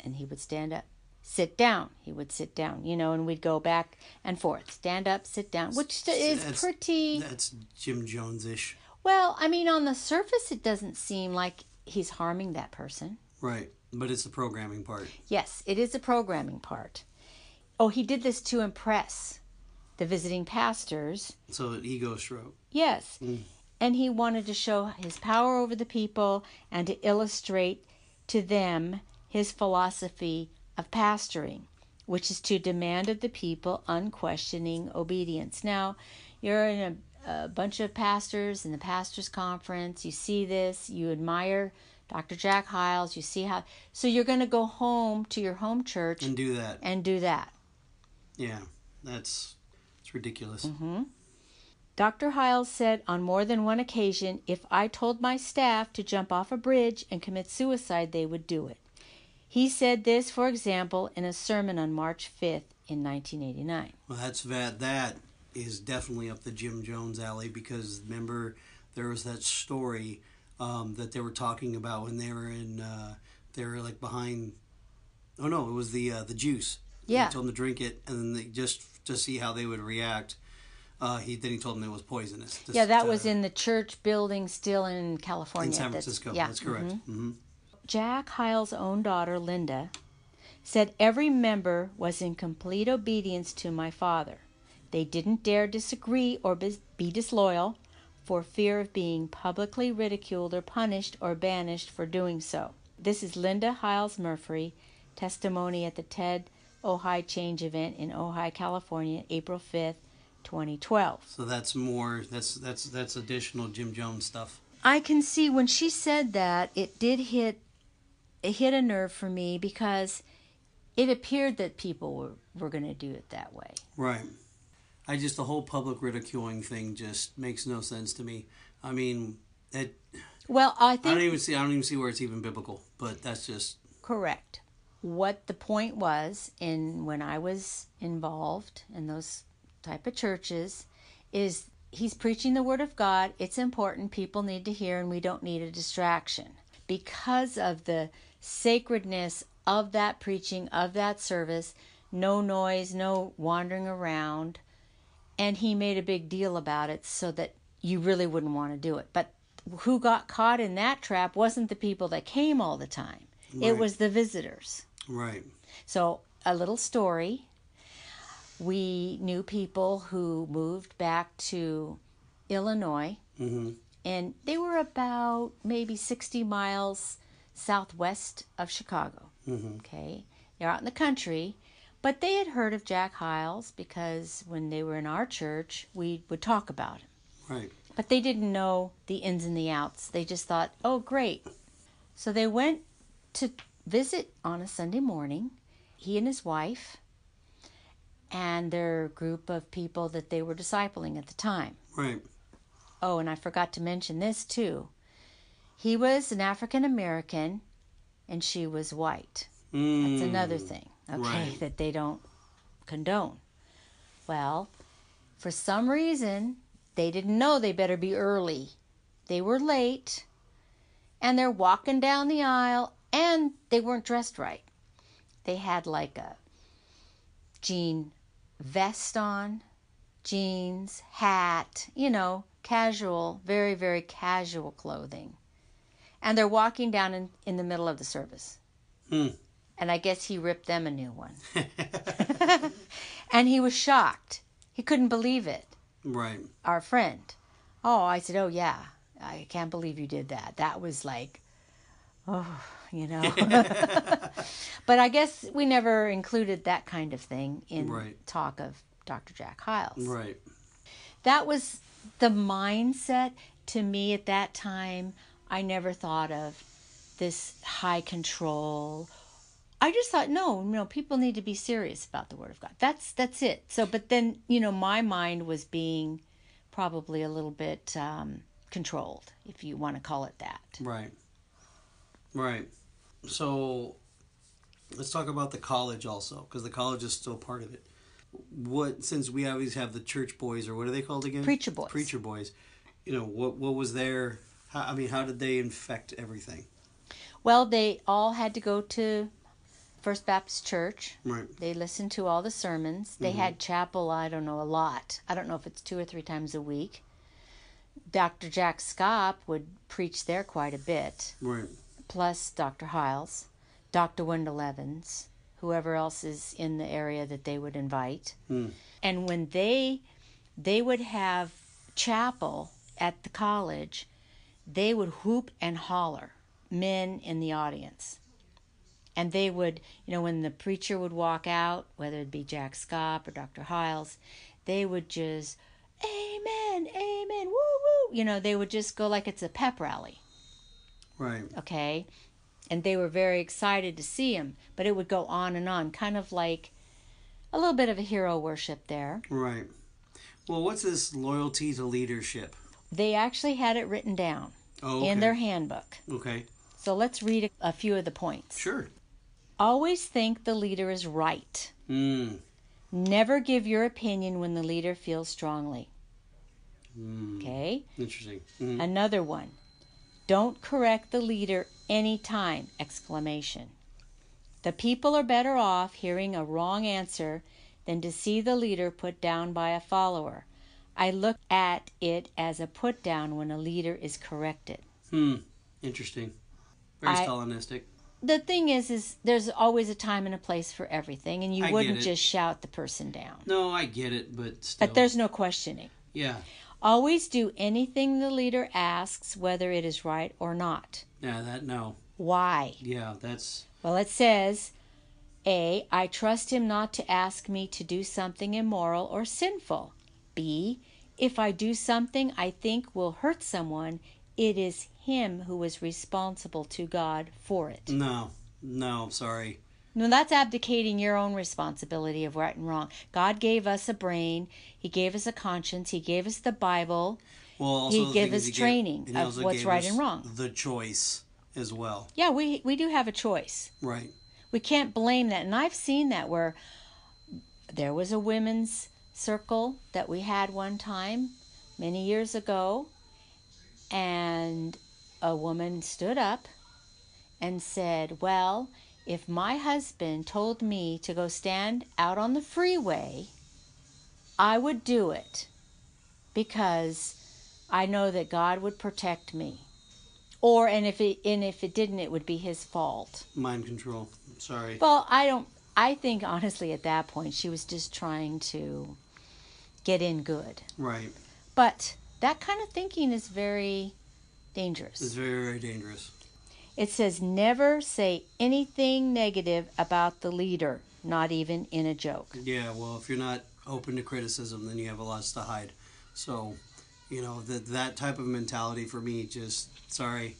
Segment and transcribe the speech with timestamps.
[0.00, 0.84] And he would stand up.
[1.22, 1.90] Sit down.
[2.02, 4.70] He would sit down, you know, and we'd go back and forth.
[4.70, 7.20] Stand up, sit down, which is That's- pretty.
[7.20, 12.10] that's Jim Jones ish, Well, I mean, on the surface, it doesn't seem like he's
[12.10, 13.18] harming that person.
[13.40, 13.70] right?
[13.92, 15.06] But it's the programming part.
[15.28, 17.04] Yes, it is a programming part.
[17.78, 19.38] Oh, he did this to impress
[19.98, 21.34] the visiting pastors.
[21.50, 22.56] So an ego stroke.
[22.72, 23.18] Yes.
[23.22, 23.42] Mm.
[23.80, 27.86] And he wanted to show his power over the people and to illustrate
[28.28, 31.62] to them his philosophy of pastoring,
[32.06, 35.62] which is to demand of the people unquestioning obedience.
[35.62, 35.94] Now,
[36.40, 41.10] you're in a, a bunch of pastors in the pastors' conference, you see this, you
[41.10, 41.72] admire
[42.08, 42.36] Dr.
[42.36, 43.64] Jack Hyles, you see how.
[43.92, 46.78] So you're going to go home to your home church And do that.
[46.82, 47.52] and do that.
[48.36, 48.60] Yeah,
[49.02, 49.54] that's
[50.00, 50.66] it's ridiculous.
[50.66, 51.04] Mm-hmm.
[51.96, 52.30] Dr.
[52.30, 56.50] Hyles said on more than one occasion if I told my staff to jump off
[56.50, 58.78] a bridge and commit suicide, they would do it.
[59.46, 63.92] He said this, for example, in a sermon on March 5th in 1989.
[64.08, 64.80] Well, that's that.
[64.80, 65.16] That
[65.54, 68.56] is definitely up the Jim Jones alley because remember
[68.94, 70.20] there was that story
[70.60, 72.80] um, that they were talking about when they were in.
[72.80, 73.14] Uh,
[73.54, 74.52] they were like behind.
[75.38, 75.68] Oh no!
[75.68, 76.78] It was the uh, the juice.
[77.06, 77.26] Yeah.
[77.26, 79.80] He told them to drink it, and then they, just to see how they would
[79.80, 80.36] react.
[81.00, 82.58] Uh, he then he told them it was poisonous.
[82.64, 85.68] Just, yeah, that was in the church building still in California.
[85.68, 86.32] in San That's- Francisco.
[86.32, 86.86] yeah, That's correct.
[86.92, 87.04] mhm.
[87.04, 87.30] hmm
[87.86, 89.90] Jack Hyles' own daughter, Linda,
[90.62, 94.38] said every member was in complete obedience to my father.
[94.94, 97.76] They didn't dare disagree or be disloyal
[98.22, 102.74] for fear of being publicly ridiculed or punished or banished for doing so.
[102.96, 104.72] This is Linda Hyles Murphy,
[105.16, 106.48] testimony at the TED
[106.84, 109.96] Ojai Change event in Ojai, California, April 5th,
[110.44, 111.24] 2012.
[111.26, 112.22] So that's more.
[112.30, 114.60] That's that's that's additional Jim Jones stuff.
[114.84, 117.58] I can see when she said that it did hit
[118.44, 120.22] it hit a nerve for me because
[120.96, 123.72] it appeared that people were, were going to do it that way.
[123.96, 124.22] Right.
[125.06, 128.46] I just the whole public ridiculing thing just makes no sense to me.
[128.82, 129.38] I mean,
[129.72, 129.98] it.
[130.48, 131.54] Well, I think I don't even see.
[131.54, 132.82] I don't even see where it's even biblical.
[132.98, 134.60] But that's just correct.
[135.00, 139.44] What the point was in when I was involved in those
[139.82, 140.86] type of churches
[141.32, 143.32] is he's preaching the word of God.
[143.38, 144.10] It's important.
[144.10, 146.48] People need to hear and we don't need a distraction.
[146.86, 151.74] Because of the sacredness of that preaching, of that service,
[152.12, 154.58] no noise, no wandering around.
[155.38, 158.78] And he made a big deal about it so that you really wouldn't want to
[158.78, 159.08] do it.
[159.12, 159.30] But
[159.80, 163.26] who got caught in that trap wasn't the people that came all the time.
[163.60, 164.84] It was the visitors.
[165.08, 165.44] right.
[165.86, 167.46] So, a little story.
[168.58, 171.98] We knew people who moved back to
[172.48, 173.70] Illinois, hmm
[174.06, 177.16] and they were about maybe 60 miles
[177.54, 179.30] southwest of Chicago.
[179.46, 180.24] hmm Okay.
[180.58, 181.56] They're out in the country,
[182.04, 186.22] but they had heard of Jack Hyles because when they were in our church, we
[186.28, 187.08] would talk about him.
[187.48, 187.72] Right.
[187.96, 190.08] But they didn't know the ins and the outs.
[190.08, 191.46] They just thought, oh, great.
[192.14, 192.82] So they went
[193.32, 193.52] to
[193.86, 195.52] visit on a Sunday morning,
[195.96, 196.98] he and his wife,
[198.30, 201.74] and their group of people that they were discipling at the time.
[201.96, 202.20] Right.
[203.00, 204.90] Oh, and I forgot to mention this too.
[205.78, 207.62] He was an African American
[208.28, 209.48] and she was white.
[209.72, 210.22] That's hmm.
[210.22, 211.56] another thing, okay, right.
[211.60, 212.20] that they don't
[212.86, 213.38] condone.
[214.26, 214.68] Well,
[215.36, 216.56] for some reason,
[216.94, 218.70] they didn't know they better be early.
[219.26, 220.26] They were late,
[221.20, 224.62] and they're walking down the aisle, and they weren't dressed right.
[225.44, 226.36] They had like a
[227.60, 228.12] jean
[228.60, 229.62] vest on,
[230.22, 235.36] jeans, hat, you know, casual, very, very casual clothing.
[236.22, 238.58] And they're walking down in, in the middle of the service.
[239.10, 239.28] Hmm.
[239.76, 241.34] And I guess he ripped them a new one.
[243.32, 244.40] and he was shocked.
[244.72, 245.66] He couldn't believe it.
[246.04, 246.40] Right.
[246.64, 247.22] Our friend.
[247.82, 248.76] Oh, I said, Oh, yeah.
[249.20, 250.54] I can't believe you did that.
[250.56, 251.40] That was like,
[252.28, 252.46] oh,
[252.92, 253.22] you know.
[254.86, 258.16] but I guess we never included that kind of thing in Right.
[258.26, 259.32] talk of Dr.
[259.34, 260.06] Jack Hyles.
[260.06, 260.36] Right.
[261.22, 261.78] That was
[262.18, 263.32] the mindset
[263.66, 265.14] to me at that time.
[265.50, 266.62] I never thought of
[267.18, 269.08] this high control.
[269.84, 272.58] I just thought, no, you know, people need to be serious about the Word of
[272.58, 272.70] God.
[272.78, 273.64] That's that's it.
[273.68, 276.22] So, but then, you know, my mind was being
[276.70, 280.62] probably a little bit um, controlled, if you want to call it that.
[280.80, 281.10] Right.
[282.32, 282.66] Right.
[283.26, 283.96] So
[284.96, 287.84] let's talk about the college also, because the college is still part of it.
[288.56, 291.44] What since we always have the church boys or what are they called again?
[291.44, 291.90] Preacher boys.
[291.90, 292.52] Preacher boys.
[293.04, 293.58] You know what?
[293.58, 294.38] What was their?
[294.68, 296.64] How, I mean, how did they infect everything?
[297.42, 299.28] Well, they all had to go to
[300.04, 301.16] First Baptist Church.
[301.24, 301.48] Right.
[301.58, 303.16] They listened to all the sermons.
[303.18, 305.22] They had chapel, I don't know, a lot.
[305.26, 307.02] I don't know if it's two or three times a week.
[308.12, 308.50] Dr.
[308.50, 311.70] Jack Schaap would preach there quite a bit, Right.
[312.06, 312.84] plus Dr.
[312.84, 313.46] Hyles,
[313.92, 314.26] Dr.
[314.26, 315.28] Wendell Evans,
[315.62, 318.34] whoever else is in the area that they would invite.
[318.48, 318.68] Hmm.
[319.02, 320.00] And when they
[320.58, 321.50] they would have
[321.94, 324.06] chapel at the college,
[324.66, 326.32] they would whoop and holler,
[326.70, 328.18] men in the audience.
[329.16, 332.74] And they would, you know, when the preacher would walk out, whether it be Jack
[332.74, 333.62] Schaap or Dr.
[333.64, 334.18] Hyles,
[334.64, 335.56] they would just,
[336.04, 338.16] Amen, Amen, woo woo.
[338.16, 340.20] You know, they would just go like it's a pep rally,
[341.18, 341.44] Right.
[341.58, 342.06] okay?
[342.70, 345.90] And they were very excited to see him, but it would go on and on,
[345.90, 346.70] kind of like
[347.52, 349.22] a little bit of a hero worship there.
[349.30, 349.66] Right.
[350.48, 352.56] Well, what's this loyalty to leadership?
[352.90, 355.08] They actually had it written down Oh, okay.
[355.08, 355.98] in their handbook.
[356.10, 356.46] Okay.
[356.76, 358.58] So let's read a, a few of the points.
[358.58, 358.88] Sure.
[359.58, 361.72] Always think the leader is right.
[361.88, 362.38] Mm.
[362.90, 365.88] Never give your opinion when the leader feels strongly.
[366.98, 367.38] Mm.
[367.38, 367.84] Okay?
[367.98, 368.40] Interesting.
[368.60, 368.82] Mm.
[368.82, 369.52] Another one.
[370.26, 372.68] Don't correct the leader anytime!
[372.80, 373.70] Exclamation.
[374.62, 377.42] The people are better off hearing a wrong answer
[377.84, 380.46] than to see the leader put down by a follower.
[380.96, 384.78] I look at it as a put down when a leader is corrected.
[385.10, 385.36] Hmm.
[385.82, 386.32] Interesting.
[387.00, 387.82] Very I- Stalinistic.
[388.26, 391.64] The thing is is there's always a time and a place for everything and you
[391.64, 393.36] I wouldn't just shout the person down.
[393.46, 394.86] No, I get it, but still.
[394.86, 395.90] But there's no questioning.
[396.12, 396.36] Yeah.
[396.82, 401.04] Always do anything the leader asks, whether it is right or not.
[401.20, 401.42] Yeah.
[401.42, 401.96] That no.
[402.16, 402.74] Why?
[402.78, 403.14] Yeah.
[403.20, 404.72] That's Well, it says,
[405.46, 405.86] A.
[405.92, 409.92] I trust him not to ask me to do something immoral or sinful.
[410.34, 410.80] B.
[411.16, 414.00] If I do something I think will hurt someone,
[414.36, 417.88] it is him who is responsible to God for it.
[417.88, 418.30] No,
[418.62, 419.60] no, I'm sorry.
[419.94, 422.90] No, that's abdicating your own responsibility of right and wrong.
[423.12, 427.20] God gave us a brain, He gave us a conscience, He gave us the Bible.
[427.58, 430.28] Well, also He gave us he training he of what's right and wrong.
[430.34, 431.22] The choice
[431.54, 432.10] as well.
[432.14, 433.70] Yeah, we we do have a choice.
[433.80, 434.10] Right.
[434.50, 435.44] We can't blame that.
[435.44, 436.54] And I've seen that where
[437.72, 441.30] there was a women's circle that we had one time
[441.78, 442.86] many years ago,
[443.94, 444.76] and
[445.22, 446.48] a woman stood up
[447.40, 448.68] and said, Well,
[449.06, 453.28] if my husband told me to go stand out on the freeway,
[454.36, 455.46] I would do it
[456.34, 457.14] because
[457.70, 459.60] I know that God would protect me.
[460.40, 463.24] Or and if it and if it didn't, it would be his fault.
[463.34, 464.10] Mind control.
[464.38, 464.76] Sorry.
[464.80, 465.46] Well, I don't.
[465.76, 468.96] I think honestly, at that point, she was just trying to
[469.84, 470.62] get in good.
[470.76, 471.10] Right.
[471.54, 473.92] But that kind of thinking is very
[474.54, 475.00] dangerous.
[475.00, 476.10] It's very, very dangerous.
[476.76, 482.36] It says never say anything negative about the leader, not even in a joke.
[482.42, 485.72] Yeah, well, if you're not open to criticism, then you have a lot to hide.
[486.14, 486.54] So,
[487.10, 490.36] you know, that that type of mentality for me, just sorry,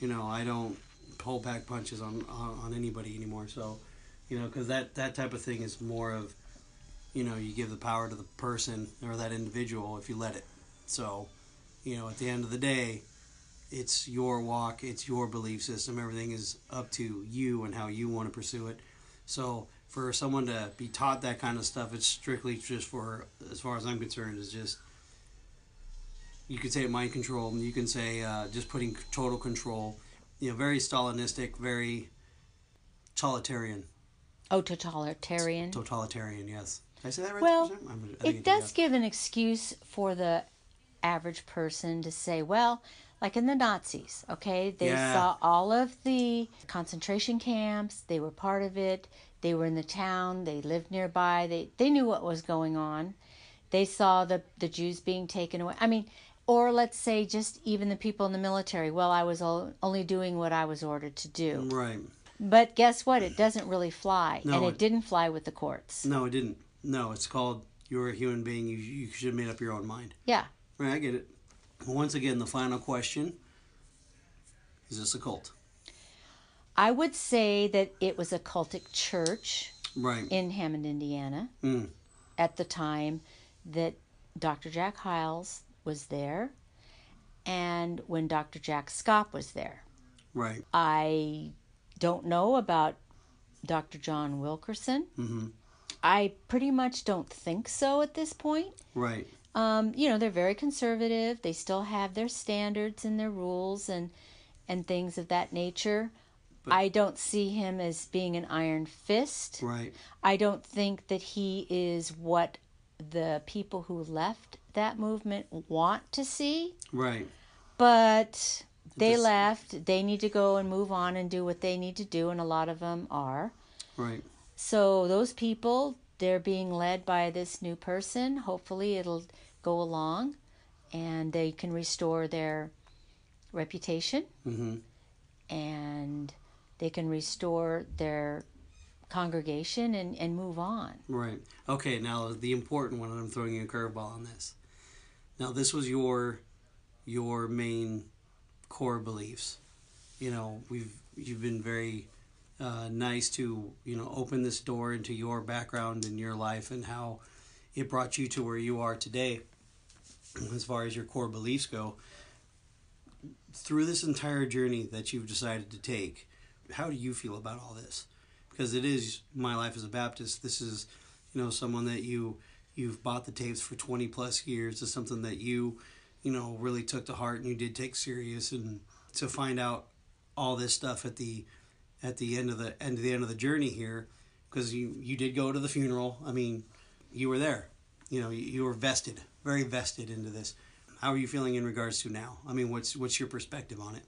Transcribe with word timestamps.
you 0.00 0.08
know, 0.08 0.24
I 0.26 0.44
don't 0.44 0.76
pull 1.16 1.38
back 1.40 1.66
punches 1.66 2.02
on 2.02 2.24
on, 2.28 2.58
on 2.62 2.74
anybody 2.74 3.16
anymore. 3.16 3.48
So, 3.48 3.78
you 4.28 4.38
know, 4.38 4.46
because 4.46 4.68
that 4.68 4.94
that 4.96 5.14
type 5.14 5.32
of 5.32 5.40
thing 5.40 5.62
is 5.62 5.80
more 5.80 6.12
of, 6.12 6.34
you 7.14 7.24
know, 7.24 7.36
you 7.36 7.54
give 7.54 7.70
the 7.70 7.76
power 7.76 8.08
to 8.08 8.14
the 8.14 8.24
person 8.36 8.88
or 9.02 9.16
that 9.16 9.32
individual 9.32 9.96
if 9.96 10.08
you 10.10 10.16
let 10.16 10.36
it. 10.36 10.44
So, 10.86 11.28
you 11.82 11.96
know, 11.96 12.08
at 12.08 12.18
the 12.18 12.28
end 12.28 12.44
of 12.44 12.50
the 12.50 12.58
day, 12.58 13.02
it's 13.70 14.06
your 14.08 14.40
walk, 14.40 14.84
it's 14.84 15.08
your 15.08 15.26
belief 15.26 15.62
system. 15.62 15.98
Everything 15.98 16.32
is 16.32 16.58
up 16.70 16.90
to 16.92 17.24
you 17.28 17.64
and 17.64 17.74
how 17.74 17.88
you 17.88 18.08
want 18.08 18.28
to 18.28 18.32
pursue 18.32 18.68
it. 18.68 18.78
So 19.26 19.66
for 19.88 20.12
someone 20.12 20.46
to 20.46 20.70
be 20.76 20.88
taught 20.88 21.22
that 21.22 21.38
kind 21.38 21.58
of 21.58 21.64
stuff, 21.64 21.94
it's 21.94 22.06
strictly 22.06 22.56
just 22.56 22.86
for, 22.88 23.26
as 23.50 23.60
far 23.60 23.76
as 23.76 23.86
I'm 23.86 23.98
concerned, 23.98 24.38
is 24.38 24.52
just 24.52 24.78
you 26.48 26.58
could 26.58 26.72
say 26.72 26.86
mind 26.86 27.12
control. 27.12 27.56
You 27.56 27.72
can 27.72 27.86
say 27.86 28.22
uh, 28.22 28.48
just 28.48 28.68
putting 28.68 28.96
total 29.10 29.38
control. 29.38 29.98
You 30.40 30.50
know, 30.50 30.56
very 30.56 30.78
Stalinistic, 30.78 31.56
very 31.58 32.10
totalitarian. 33.16 33.84
Oh, 34.50 34.60
totalitarian. 34.60 35.70
Totalitarian, 35.70 36.46
yes. 36.48 36.82
Did 36.96 37.06
I 37.08 37.10
say 37.10 37.22
that 37.22 37.32
right? 37.34 37.42
Well, 37.42 37.68
the 37.68 37.74
first 37.74 37.86
time? 37.86 37.90
I'm- 37.90 38.16
I 38.20 38.22
think 38.24 38.36
It 38.36 38.44
does 38.44 38.72
give 38.72 38.92
an 38.92 39.02
excuse 39.04 39.74
for 39.86 40.14
the 40.14 40.44
average 41.04 41.46
person 41.46 42.02
to 42.02 42.10
say, 42.10 42.42
well, 42.42 42.82
like 43.20 43.36
in 43.36 43.46
the 43.46 43.54
Nazis, 43.54 44.24
okay? 44.28 44.70
They 44.76 44.88
Yeah. 44.88 45.12
saw 45.12 45.36
all 45.40 45.70
of 45.70 46.02
the 46.02 46.48
concentration 46.66 47.38
camps, 47.38 48.00
they 48.08 48.18
were 48.18 48.30
part 48.30 48.62
of 48.62 48.76
it, 48.76 49.06
they 49.40 49.54
were 49.54 49.66
in 49.66 49.76
the 49.76 49.84
town, 49.84 50.44
they 50.44 50.60
lived 50.62 50.90
nearby, 50.90 51.46
they, 51.48 51.68
they 51.76 51.90
knew 51.90 52.06
what 52.06 52.24
was 52.24 52.42
going 52.42 52.76
on. 52.76 53.14
They 53.70 53.84
saw 53.84 54.24
the, 54.24 54.42
the 54.58 54.68
Jews 54.68 55.00
being 55.00 55.26
taken 55.26 55.60
away. 55.60 55.74
I 55.80 55.86
mean, 55.86 56.06
or 56.46 56.70
let's 56.72 56.98
say 56.98 57.24
just 57.24 57.60
even 57.64 57.88
the 57.88 57.96
people 57.96 58.24
in 58.26 58.32
the 58.32 58.38
military. 58.38 58.90
Well, 58.90 59.10
I 59.10 59.22
was 59.24 59.42
only 59.42 60.04
doing 60.04 60.36
what 60.38 60.52
I 60.52 60.64
was 60.66 60.82
ordered 60.82 61.16
to 61.16 61.28
do. 61.28 61.68
Right. 61.72 61.98
But 62.38 62.74
guess 62.76 63.06
what? 63.06 63.22
It 63.22 63.36
doesn't 63.36 63.66
really 63.68 63.90
fly. 63.90 64.42
No, 64.44 64.56
and 64.58 64.64
it 64.66 64.68
it- 64.70 64.78
didn't 64.78 65.02
fly 65.02 65.28
with 65.28 65.44
the 65.44 65.52
courts. 65.52 66.04
No, 66.04 66.24
it 66.26 66.30
didn't. 66.30 66.58
No, 66.82 67.12
it's 67.12 67.26
called 67.26 67.64
you're 67.88 68.10
a 68.10 68.14
human 68.14 68.42
being. 68.42 68.66
You, 68.68 68.76
you 68.76 69.06
should 69.08 69.28
have 69.28 69.34
made 69.34 69.48
up 69.48 69.60
your 69.60 69.72
own 69.72 69.86
mind. 69.86 70.14
Yeah. 70.24 70.44
Right, 70.78 70.92
I 70.94 70.98
get 70.98 71.14
it. 71.14 71.28
Once 71.86 72.14
again, 72.14 72.38
the 72.38 72.46
final 72.46 72.78
question 72.78 73.34
is 74.90 74.98
this 74.98 75.14
a 75.14 75.18
cult? 75.18 75.52
I 76.76 76.90
would 76.90 77.14
say 77.14 77.68
that 77.68 77.92
it 78.00 78.18
was 78.18 78.32
a 78.32 78.38
cultic 78.38 78.92
church 78.92 79.72
Right. 79.96 80.26
in 80.30 80.50
Hammond, 80.50 80.84
Indiana, 80.86 81.48
Mm. 81.62 81.90
at 82.36 82.56
the 82.56 82.64
time 82.64 83.20
that 83.64 83.94
Dr. 84.38 84.70
Jack 84.70 84.96
Hyles 84.98 85.62
was 85.84 86.06
there 86.06 86.52
and 87.46 88.00
when 88.06 88.26
Dr. 88.26 88.58
Jack 88.58 88.90
Schaap 88.90 89.32
was 89.32 89.52
there. 89.52 89.84
Right. 90.32 90.64
I 90.74 91.52
don't 91.98 92.26
know 92.26 92.56
about 92.56 92.96
Dr. 93.64 93.98
John 93.98 94.40
Wilkerson. 94.40 95.06
hmm 95.16 95.48
I 96.02 96.32
pretty 96.48 96.70
much 96.70 97.04
don't 97.04 97.30
think 97.30 97.66
so 97.68 98.02
at 98.02 98.12
this 98.14 98.32
point. 98.34 98.74
Right. 98.94 99.26
Um, 99.54 99.92
you 99.94 100.08
know, 100.08 100.18
they're 100.18 100.30
very 100.30 100.54
conservative. 100.54 101.42
They 101.42 101.52
still 101.52 101.82
have 101.82 102.14
their 102.14 102.28
standards 102.28 103.04
and 103.04 103.18
their 103.20 103.30
rules 103.30 103.88
and 103.88 104.10
and 104.68 104.86
things 104.86 105.18
of 105.18 105.28
that 105.28 105.52
nature. 105.52 106.10
But- 106.64 106.74
I 106.74 106.88
don't 106.88 107.18
see 107.18 107.50
him 107.50 107.80
as 107.80 108.06
being 108.06 108.36
an 108.36 108.46
iron 108.46 108.86
fist. 108.86 109.60
Right. 109.62 109.92
I 110.22 110.36
don't 110.36 110.64
think 110.64 111.08
that 111.08 111.20
he 111.22 111.66
is 111.68 112.10
what 112.16 112.56
the 113.10 113.42
people 113.44 113.82
who 113.82 114.02
left 114.02 114.56
that 114.72 114.98
movement 114.98 115.46
want 115.68 116.10
to 116.12 116.24
see. 116.24 116.74
Right. 116.92 117.28
But 117.76 118.64
they 118.96 119.12
This- 119.12 119.20
left. 119.22 119.84
They 119.84 120.02
need 120.02 120.20
to 120.20 120.28
go 120.28 120.56
and 120.56 120.68
move 120.70 120.90
on 120.90 121.16
and 121.16 121.30
do 121.30 121.44
what 121.44 121.60
they 121.60 121.76
need 121.76 121.96
to 121.96 122.04
do, 122.04 122.30
and 122.30 122.40
a 122.40 122.44
lot 122.44 122.68
of 122.68 122.80
them 122.80 123.06
are. 123.10 123.52
Right. 123.96 124.22
So 124.56 125.06
those 125.06 125.32
people, 125.32 125.96
they're 126.18 126.40
being 126.40 126.72
led 126.72 127.04
by 127.04 127.30
this 127.30 127.60
new 127.60 127.76
person. 127.76 128.38
Hopefully, 128.38 128.96
it'll 128.96 129.24
go 129.64 129.80
along, 129.80 130.36
and 130.92 131.32
they 131.32 131.50
can 131.50 131.72
restore 131.72 132.28
their 132.28 132.70
reputation, 133.52 134.24
hmm 134.44 134.76
and 135.50 136.32
they 136.78 136.88
can 136.88 137.06
restore 137.08 137.84
their 137.98 138.44
congregation 139.10 139.94
and, 139.94 140.16
and 140.18 140.34
move 140.34 140.58
on. 140.58 140.94
Right. 141.08 141.38
Okay. 141.68 141.98
Now 141.98 142.32
the 142.32 142.52
important 142.52 143.00
one. 143.00 143.10
and 143.10 143.20
I'm 143.20 143.28
throwing 143.28 143.54
you 143.54 143.62
a 143.62 143.66
curveball 143.66 144.12
on 144.12 144.24
this. 144.24 144.54
Now 145.38 145.52
this 145.52 145.74
was 145.74 145.88
your 145.88 146.40
your 147.04 147.46
main 147.48 148.06
core 148.68 148.98
beliefs. 148.98 149.58
You 150.18 150.30
know, 150.30 150.62
we've 150.70 150.92
you've 151.16 151.42
been 151.42 151.62
very 151.62 152.06
uh, 152.58 152.88
nice 152.90 153.28
to 153.30 153.72
you 153.84 153.96
know 153.96 154.12
open 154.16 154.42
this 154.42 154.60
door 154.60 154.92
into 154.92 155.12
your 155.12 155.40
background 155.40 156.04
and 156.04 156.18
your 156.18 156.34
life 156.34 156.70
and 156.70 156.84
how 156.84 157.20
it 157.74 157.90
brought 157.90 158.18
you 158.18 158.28
to 158.28 158.42
where 158.42 158.56
you 158.56 158.80
are 158.80 158.94
today, 158.96 159.40
as 160.54 160.64
far 160.64 160.84
as 160.84 160.96
your 160.96 161.04
core 161.04 161.28
beliefs 161.28 161.66
go. 161.66 161.96
Through 163.52 163.86
this 163.86 164.02
entire 164.02 164.46
journey 164.46 164.88
that 164.90 165.12
you've 165.12 165.28
decided 165.28 165.70
to 165.70 165.78
take, 165.78 166.28
how 166.72 166.88
do 166.90 166.96
you 166.96 167.14
feel 167.14 167.36
about 167.36 167.60
all 167.60 167.74
this? 167.74 168.06
Because 168.50 168.74
it 168.74 168.84
is 168.84 169.20
my 169.34 169.54
life 169.56 169.76
as 169.76 169.84
a 169.84 169.88
Baptist. 169.88 170.42
This 170.42 170.60
is, 170.60 170.86
you 171.32 171.42
know, 171.42 171.50
someone 171.50 171.84
that 171.86 172.02
you 172.02 172.38
you've 172.74 173.02
bought 173.02 173.24
the 173.24 173.32
tapes 173.32 173.60
for 173.60 173.76
twenty 173.76 174.08
plus 174.08 174.46
years. 174.46 174.82
It's 174.82 174.92
something 174.92 175.22
that 175.22 175.38
you, 175.38 175.78
you 176.22 176.32
know, 176.32 176.56
really 176.58 176.82
took 176.82 177.06
to 177.06 177.14
heart 177.14 177.38
and 177.38 177.46
you 177.46 177.54
did 177.54 177.76
take 177.76 177.94
serious. 177.94 178.52
And 178.52 178.80
to 179.14 179.28
find 179.28 179.60
out 179.60 179.86
all 180.36 180.56
this 180.56 180.74
stuff 180.74 181.04
at 181.04 181.16
the 181.16 181.44
at 182.02 182.16
the 182.18 182.36
end 182.36 182.50
of 182.50 182.58
the 182.58 182.80
end 182.82 182.98
of 182.98 183.04
the 183.04 183.12
end 183.12 183.22
of 183.22 183.28
the 183.28 183.34
journey 183.34 183.70
here, 183.70 184.08
because 184.50 184.74
you 184.74 184.96
you 185.00 185.16
did 185.16 185.34
go 185.34 185.52
to 185.52 185.58
the 185.60 185.68
funeral. 185.68 186.18
I 186.26 186.32
mean, 186.32 186.64
you 187.12 187.28
were 187.28 187.38
there. 187.38 187.68
You 188.10 188.20
know, 188.20 188.30
you, 188.30 188.42
you 188.42 188.64
were 188.64 188.74
vested, 188.74 189.22
very 189.44 189.62
vested 189.62 190.10
into 190.10 190.30
this. 190.30 190.54
How 191.00 191.12
are 191.12 191.16
you 191.16 191.28
feeling 191.28 191.54
in 191.56 191.64
regards 191.64 192.00
to 192.02 192.08
now? 192.08 192.38
I 192.48 192.52
mean, 192.54 192.70
what's 192.70 192.96
what's 192.96 193.20
your 193.20 193.28
perspective 193.28 193.78
on 193.80 193.94
it? 193.96 194.04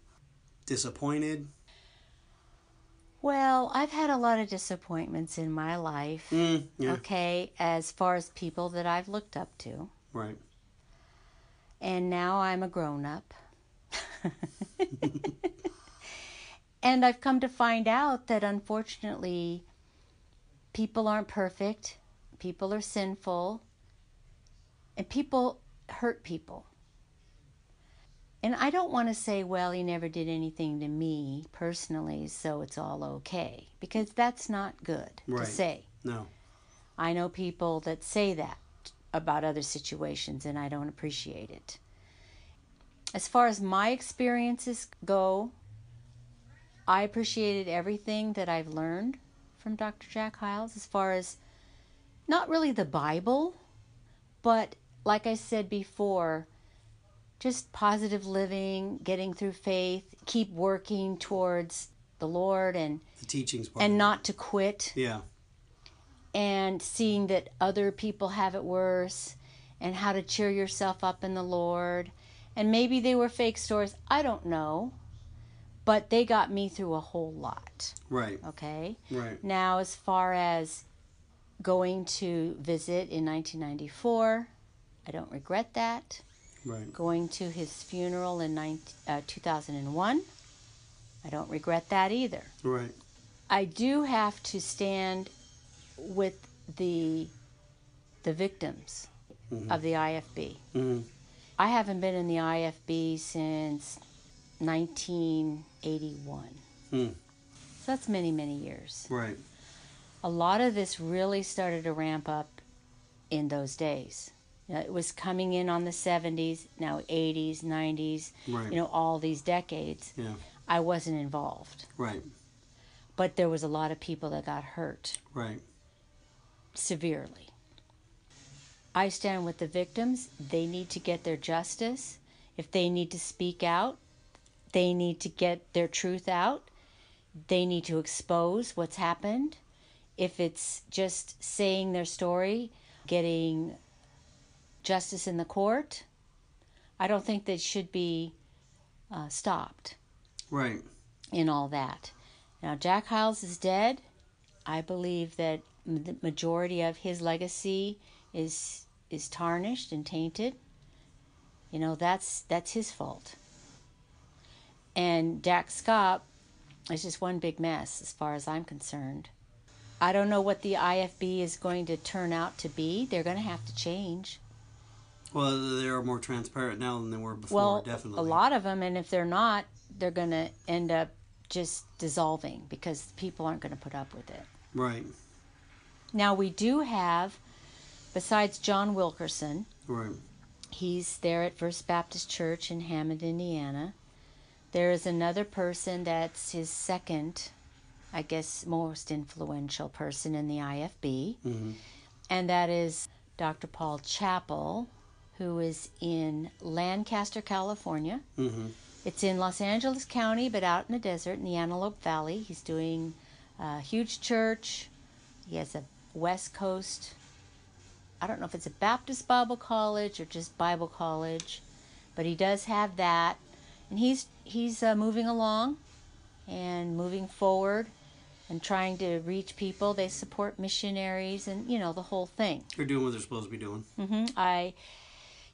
Disappointed? 0.66 1.48
Well, 3.22 3.70
I've 3.74 3.90
had 3.90 4.10
a 4.10 4.16
lot 4.16 4.38
of 4.38 4.48
disappointments 4.48 5.36
in 5.38 5.50
my 5.50 5.76
life. 5.76 6.28
Mm, 6.30 6.68
yeah. 6.78 6.92
Okay, 6.94 7.52
as 7.58 7.90
far 7.90 8.14
as 8.14 8.30
people 8.30 8.68
that 8.70 8.86
I've 8.86 9.08
looked 9.08 9.36
up 9.36 9.56
to. 9.58 9.88
Right. 10.12 10.36
and 11.80 12.08
now 12.08 12.38
I'm 12.40 12.62
a 12.62 12.68
grown 12.68 13.04
up. 13.04 13.34
and 16.82 17.04
I've 17.04 17.20
come 17.20 17.40
to 17.40 17.48
find 17.48 17.86
out 17.86 18.26
that 18.28 18.42
unfortunately, 18.42 19.64
people 20.72 21.06
aren't 21.08 21.28
perfect, 21.28 21.98
people 22.38 22.72
are 22.72 22.80
sinful, 22.80 23.62
and 24.96 25.08
people 25.08 25.60
hurt 25.88 26.22
people. 26.22 26.66
And 28.42 28.54
I 28.54 28.70
don't 28.70 28.92
want 28.92 29.08
to 29.08 29.14
say, 29.14 29.42
well, 29.42 29.72
he 29.72 29.82
never 29.82 30.08
did 30.08 30.28
anything 30.28 30.78
to 30.80 30.88
me 30.88 31.46
personally, 31.52 32.28
so 32.28 32.60
it's 32.60 32.78
all 32.78 33.02
okay, 33.02 33.68
because 33.80 34.10
that's 34.10 34.48
not 34.48 34.84
good 34.84 35.22
Right. 35.26 35.44
to 35.44 35.50
say. 35.50 35.84
No. 36.04 36.26
I 36.98 37.12
know 37.12 37.28
people 37.28 37.80
that 37.80 38.04
say 38.04 38.34
that 38.34 38.58
about 39.12 39.44
other 39.44 39.62
situations, 39.62 40.46
and 40.46 40.58
I 40.58 40.68
don't 40.68 40.88
appreciate 40.88 41.50
it. 41.50 41.78
As 43.14 43.26
far 43.26 43.46
as 43.46 43.60
my 43.60 43.90
experiences 43.90 44.88
go, 45.04 45.50
I 46.86 47.02
appreciated 47.02 47.68
everything 47.68 48.34
that 48.34 48.48
I've 48.48 48.68
learned 48.68 49.18
from 49.58 49.74
Dr. 49.74 50.08
Jack 50.08 50.36
Hyles, 50.36 50.76
as 50.76 50.86
far 50.86 51.12
as 51.12 51.38
not 52.28 52.48
really 52.48 52.70
the 52.70 52.84
Bible, 52.84 53.54
but 54.42 54.76
like 55.06 55.26
I 55.26 55.34
said 55.34 55.70
before, 55.70 56.46
just 57.38 57.70
positive 57.72 58.26
living, 58.26 58.98
getting 59.04 59.32
through 59.32 59.52
faith, 59.52 60.04
keep 60.26 60.50
working 60.50 61.16
towards 61.16 61.88
the 62.18 62.26
Lord, 62.26 62.74
and 62.76 63.00
The 63.20 63.26
teachings 63.26 63.68
part. 63.68 63.84
and 63.84 63.96
not 63.96 64.24
to 64.24 64.32
quit 64.32 64.92
Yeah. 64.96 65.20
and 66.34 66.82
seeing 66.82 67.28
that 67.28 67.48
other 67.60 67.92
people 67.92 68.30
have 68.30 68.54
it 68.54 68.64
worse 68.64 69.36
and 69.80 69.94
how 69.94 70.12
to 70.12 70.22
cheer 70.22 70.50
yourself 70.50 71.04
up 71.04 71.22
in 71.22 71.34
the 71.34 71.42
Lord. 71.42 72.10
And 72.56 72.70
maybe 72.70 73.00
they 73.00 73.14
were 73.14 73.28
fake 73.28 73.58
stories, 73.58 73.94
I 74.08 74.22
don't 74.22 74.46
know. 74.46 74.92
But 75.84 76.10
they 76.10 76.24
got 76.24 76.50
me 76.50 76.68
through 76.68 76.94
a 76.94 77.00
whole 77.00 77.32
lot, 77.32 77.94
Right. 78.10 78.40
okay? 78.44 78.96
Right. 79.08 79.42
Now, 79.44 79.78
as 79.78 79.94
far 79.94 80.32
as 80.34 80.84
going 81.62 82.06
to 82.06 82.56
visit 82.58 83.08
in 83.08 83.24
1994, 83.24 84.48
I 85.06 85.10
don't 85.10 85.30
regret 85.30 85.72
that. 85.74 86.20
Right. 86.64 86.92
Going 86.92 87.28
to 87.28 87.48
his 87.48 87.82
funeral 87.84 88.40
in 88.40 88.54
19, 88.54 88.80
uh, 89.06 89.20
2001, 89.26 90.22
I 91.24 91.28
don't 91.28 91.48
regret 91.48 91.88
that 91.90 92.10
either. 92.10 92.42
Right. 92.62 92.90
I 93.48 93.64
do 93.64 94.02
have 94.02 94.42
to 94.44 94.60
stand 94.60 95.30
with 95.96 96.34
the 96.76 97.28
the 98.24 98.32
victims 98.32 99.06
of 99.70 99.82
the 99.82 99.92
IFB. 99.92 100.56
hmm 100.72 101.00
I 101.58 101.68
haven't 101.68 102.00
been 102.00 102.14
in 102.14 102.26
the 102.26 102.36
IFB 102.36 103.18
since 103.18 103.98
1981. 104.58 106.48
Hmm. 106.90 107.06
So 107.06 107.12
that's 107.86 108.08
many, 108.08 108.30
many 108.32 108.56
years. 108.56 109.06
Right. 109.08 109.38
A 110.22 110.28
lot 110.28 110.60
of 110.60 110.74
this 110.74 111.00
really 111.00 111.42
started 111.42 111.84
to 111.84 111.92
ramp 111.92 112.28
up 112.28 112.60
in 113.30 113.48
those 113.48 113.76
days. 113.76 114.32
You 114.68 114.74
know, 114.74 114.80
it 114.80 114.92
was 114.92 115.12
coming 115.12 115.52
in 115.52 115.68
on 115.68 115.84
the 115.84 115.92
70s, 115.92 116.66
now 116.78 117.00
80s, 117.08 117.62
90s, 117.62 118.32
Right. 118.48 118.70
you 118.72 118.76
know, 118.78 118.86
all 118.86 119.18
these 119.18 119.40
decades. 119.40 120.12
Yeah. 120.16 120.34
I 120.68 120.80
wasn't 120.80 121.20
involved, 121.20 121.84
Right. 121.96 122.22
but 123.14 123.36
there 123.36 123.48
was 123.48 123.62
a 123.62 123.68
lot 123.68 123.92
of 123.92 124.00
people 124.00 124.30
that 124.30 124.46
got 124.46 124.64
hurt. 124.64 125.18
Right. 125.32 125.60
severely. 126.74 127.48
I 128.94 129.08
stand 129.08 129.44
with 129.46 129.58
the 129.58 129.66
victims. 129.66 130.28
They 130.38 130.66
need 130.66 130.90
to 130.90 130.98
get 130.98 131.24
their 131.24 131.36
justice. 131.38 132.18
If 132.58 132.70
they 132.70 132.90
need 132.90 133.10
to 133.12 133.18
speak 133.18 133.62
out, 133.62 133.96
they 134.72 134.92
need 134.92 135.20
to 135.20 135.28
get 135.30 135.72
their 135.72 135.88
truth 135.88 136.28
out. 136.28 136.68
They 137.48 137.64
need 137.64 137.84
to 137.84 137.98
expose 137.98 138.76
what's 138.76 138.96
happened. 138.96 139.56
If 140.18 140.38
it's 140.40 140.82
just 140.90 141.42
saying 141.42 141.92
their 141.92 142.04
story, 142.06 142.70
getting 143.06 143.76
justice 144.86 145.26
in 145.26 145.36
the 145.36 145.44
court, 145.44 146.04
I 146.98 147.08
don't 147.08 147.24
think 147.24 147.44
that 147.44 147.60
should 147.60 147.90
be 147.90 148.32
uh, 149.10 149.28
stopped 149.28 149.96
Right. 150.50 150.80
in 151.32 151.48
all 151.48 151.66
that. 151.68 152.12
Now, 152.62 152.76
Jack 152.76 153.06
Hyles 153.06 153.42
is 153.42 153.58
dead. 153.58 154.00
I 154.64 154.80
believe 154.80 155.36
that 155.36 155.60
the 155.84 156.16
majority 156.22 156.82
of 156.82 156.96
his 156.98 157.20
legacy 157.20 157.98
is 158.32 158.86
is 159.10 159.28
tarnished 159.28 159.92
and 159.92 160.04
tainted. 160.06 160.54
You 161.70 161.78
know, 161.80 161.94
that's 161.94 162.40
that's 162.42 162.72
his 162.72 162.90
fault. 162.90 163.34
And 164.94 165.42
Jack 165.42 165.68
Schaap 165.68 166.20
is 166.90 167.02
just 167.02 167.20
one 167.20 167.38
big 167.38 167.60
mess 167.60 168.00
as 168.00 168.12
far 168.12 168.34
as 168.34 168.48
I'm 168.48 168.64
concerned. 168.64 169.28
I 170.00 170.12
don't 170.12 170.28
know 170.28 170.40
what 170.40 170.62
the 170.62 170.74
IFB 170.74 171.40
is 171.40 171.56
going 171.56 171.86
to 171.86 171.96
turn 171.96 172.32
out 172.32 172.58
to 172.58 172.68
be. 172.68 173.06
They're 173.06 173.22
going 173.22 173.36
to 173.36 173.42
have 173.42 173.64
to 173.66 173.74
change. 173.74 174.40
Well, 175.32 175.78
they 175.80 175.88
are 175.88 176.02
more 176.02 176.18
transparent 176.18 176.78
now 176.80 176.98
than 176.98 177.10
they 177.10 177.16
were 177.16 177.34
before. 177.34 177.56
Well, 177.56 177.82
definitely. 177.82 178.18
a 178.20 178.22
lot 178.22 178.52
of 178.52 178.62
them, 178.62 178.82
and 178.82 178.96
if 178.96 179.10
they're 179.10 179.24
not, 179.24 179.64
they're 179.98 180.10
going 180.10 180.30
to 180.30 180.48
end 180.68 180.90
up 180.90 181.08
just 181.48 181.84
dissolving 181.98 182.62
because 182.68 183.12
people 183.16 183.46
aren't 183.46 183.60
going 183.60 183.74
to 183.74 183.80
put 183.80 183.94
up 183.94 184.12
with 184.14 184.28
it. 184.30 184.42
Right. 184.74 185.04
Now 186.12 186.34
we 186.34 186.50
do 186.50 186.80
have, 186.80 187.38
besides 188.14 188.58
John 188.58 188.94
Wilkerson, 188.94 189.66
Right. 189.86 190.12
he's 190.70 191.18
there 191.18 191.42
at 191.42 191.56
First 191.58 191.86
Baptist 191.86 192.30
Church 192.30 192.70
in 192.70 192.80
Hammond, 192.80 193.22
Indiana. 193.22 193.94
There 194.72 194.90
is 194.90 195.06
another 195.06 195.44
person 195.44 196.04
that's 196.04 196.52
his 196.52 196.68
second, 196.70 197.50
I 198.12 198.22
guess, 198.22 198.66
most 198.66 199.10
influential 199.10 199.88
person 199.88 200.34
in 200.34 200.48
the 200.48 200.56
IFB, 200.58 201.36
hmm 201.42 201.72
and 202.28 202.50
that 202.50 202.68
is 202.68 203.06
Dr. 203.36 203.68
Paul 203.68 204.00
Chappell, 204.00 204.88
who 205.38 205.58
is 205.58 205.88
in 206.00 206.50
Lancaster, 206.60 207.40
California. 207.42 208.20
hmm 208.36 208.68
It's 209.04 209.22
in 209.22 209.38
Los 209.38 209.60
Angeles 209.60 210.04
County, 210.04 210.48
but 210.48 210.64
out 210.64 210.86
in 210.88 210.92
the 210.94 210.98
desert 210.98 211.34
in 211.34 211.44
the 211.44 211.56
Antelope 211.56 212.02
Valley. 212.02 212.38
He's 212.38 212.60
doing 212.62 213.14
a 213.58 213.80
huge 213.80 214.20
church. 214.20 214.88
He 215.48 215.56
has 215.56 215.74
a 215.74 215.84
West 216.14 216.54
Coast, 216.54 217.14
I 218.20 218.26
don't 218.26 218.40
know 218.40 218.46
if 218.46 218.54
it's 218.54 218.66
a 218.66 218.70
Baptist 218.70 219.28
Bible 219.28 219.56
College 219.56 220.18
or 220.20 220.24
just 220.24 220.56
Bible 220.56 220.88
College, 220.88 221.60
but 222.14 222.24
he 222.24 222.34
does 222.34 222.64
have 222.64 222.96
that. 222.96 223.36
And 223.90 223.98
he's 223.98 224.26
he's 224.42 224.82
uh, 224.82 224.94
moving 224.96 225.26
along 225.26 225.76
and 226.48 226.96
moving 226.96 227.28
forward 227.28 227.86
and 228.48 228.62
trying 228.62 228.96
to 228.98 229.18
reach 229.20 229.56
people. 229.56 229.92
They 229.94 230.08
support 230.08 230.58
missionaries 230.58 231.46
and 231.46 231.70
you 231.70 231.78
know 231.78 231.92
the 231.92 232.02
whole 232.02 232.26
thing. 232.26 232.64
They're 232.76 232.86
doing 232.86 233.04
what 233.04 233.10
they're 233.12 233.20
supposed 233.20 233.44
to 233.44 233.50
be 233.50 233.58
doing. 233.58 233.84
hmm 233.96 234.26
I, 234.36 234.72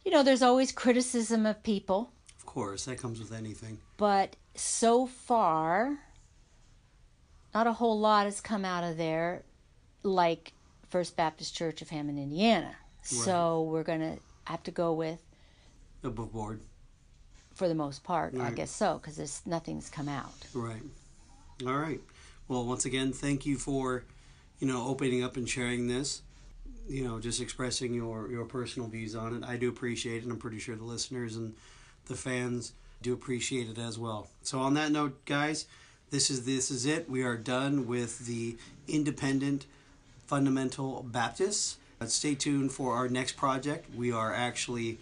you 0.04 0.10
know, 0.10 0.22
there's 0.22 0.42
always 0.42 0.72
criticism 0.72 1.46
of 1.46 1.62
people. 1.62 2.12
Of 2.38 2.46
course, 2.46 2.84
that 2.86 2.98
comes 2.98 3.18
with 3.20 3.32
anything. 3.32 3.78
but 3.96 4.36
so 4.54 5.06
far 5.06 5.98
not 7.54 7.66
a 7.66 7.72
whole 7.72 7.98
lot 7.98 8.24
has 8.26 8.40
come 8.40 8.64
out 8.66 8.84
of 8.84 8.98
there 8.98 9.42
like 10.02 10.52
first 10.90 11.16
baptist 11.16 11.54
church 11.56 11.80
of 11.80 11.88
hammond 11.88 12.18
indiana 12.18 12.74
so 13.00 13.62
we're 13.62 13.82
going 13.82 14.00
to 14.00 14.18
have 14.44 14.62
to 14.62 14.70
go 14.70 14.92
with 14.92 15.20
Above 16.04 16.32
board. 16.32 16.60
for 17.54 17.66
the 17.66 17.74
most 17.74 18.04
part 18.04 18.36
i 18.38 18.50
guess 18.50 18.70
so 18.70 18.98
because 18.98 19.16
there's 19.16 19.40
nothing's 19.46 19.88
come 19.88 20.08
out 20.08 20.34
Right. 20.52 20.82
All 21.66 21.78
right. 21.78 22.00
Well, 22.48 22.66
once 22.66 22.84
again, 22.84 23.12
thank 23.12 23.46
you 23.46 23.56
for, 23.56 24.04
you 24.58 24.66
know, 24.66 24.86
opening 24.86 25.22
up 25.22 25.36
and 25.38 25.48
sharing 25.48 25.86
this. 25.86 26.20
You 26.88 27.04
know, 27.04 27.20
just 27.20 27.40
expressing 27.40 27.94
your 27.94 28.30
your 28.30 28.44
personal 28.44 28.88
views 28.88 29.14
on 29.14 29.36
it. 29.36 29.44
I 29.44 29.56
do 29.56 29.68
appreciate 29.68 30.18
it. 30.18 30.22
and 30.24 30.32
I'm 30.32 30.38
pretty 30.38 30.58
sure 30.58 30.76
the 30.76 30.84
listeners 30.84 31.36
and 31.36 31.54
the 32.06 32.14
fans 32.16 32.72
do 33.02 33.12
appreciate 33.12 33.68
it 33.68 33.78
as 33.78 33.98
well. 33.98 34.28
So 34.42 34.60
on 34.60 34.74
that 34.74 34.92
note, 34.92 35.24
guys, 35.24 35.66
this 36.10 36.30
is 36.30 36.44
this 36.44 36.70
is 36.70 36.86
it. 36.86 37.08
We 37.08 37.22
are 37.22 37.36
done 37.36 37.86
with 37.86 38.26
the 38.26 38.56
independent 38.88 39.66
fundamental 40.26 41.04
Baptists. 41.08 41.78
Uh, 42.00 42.06
Stay 42.06 42.34
tuned 42.34 42.72
for 42.72 42.94
our 42.94 43.08
next 43.08 43.36
project. 43.36 43.94
We 43.94 44.12
are 44.12 44.34
actually 44.34 44.98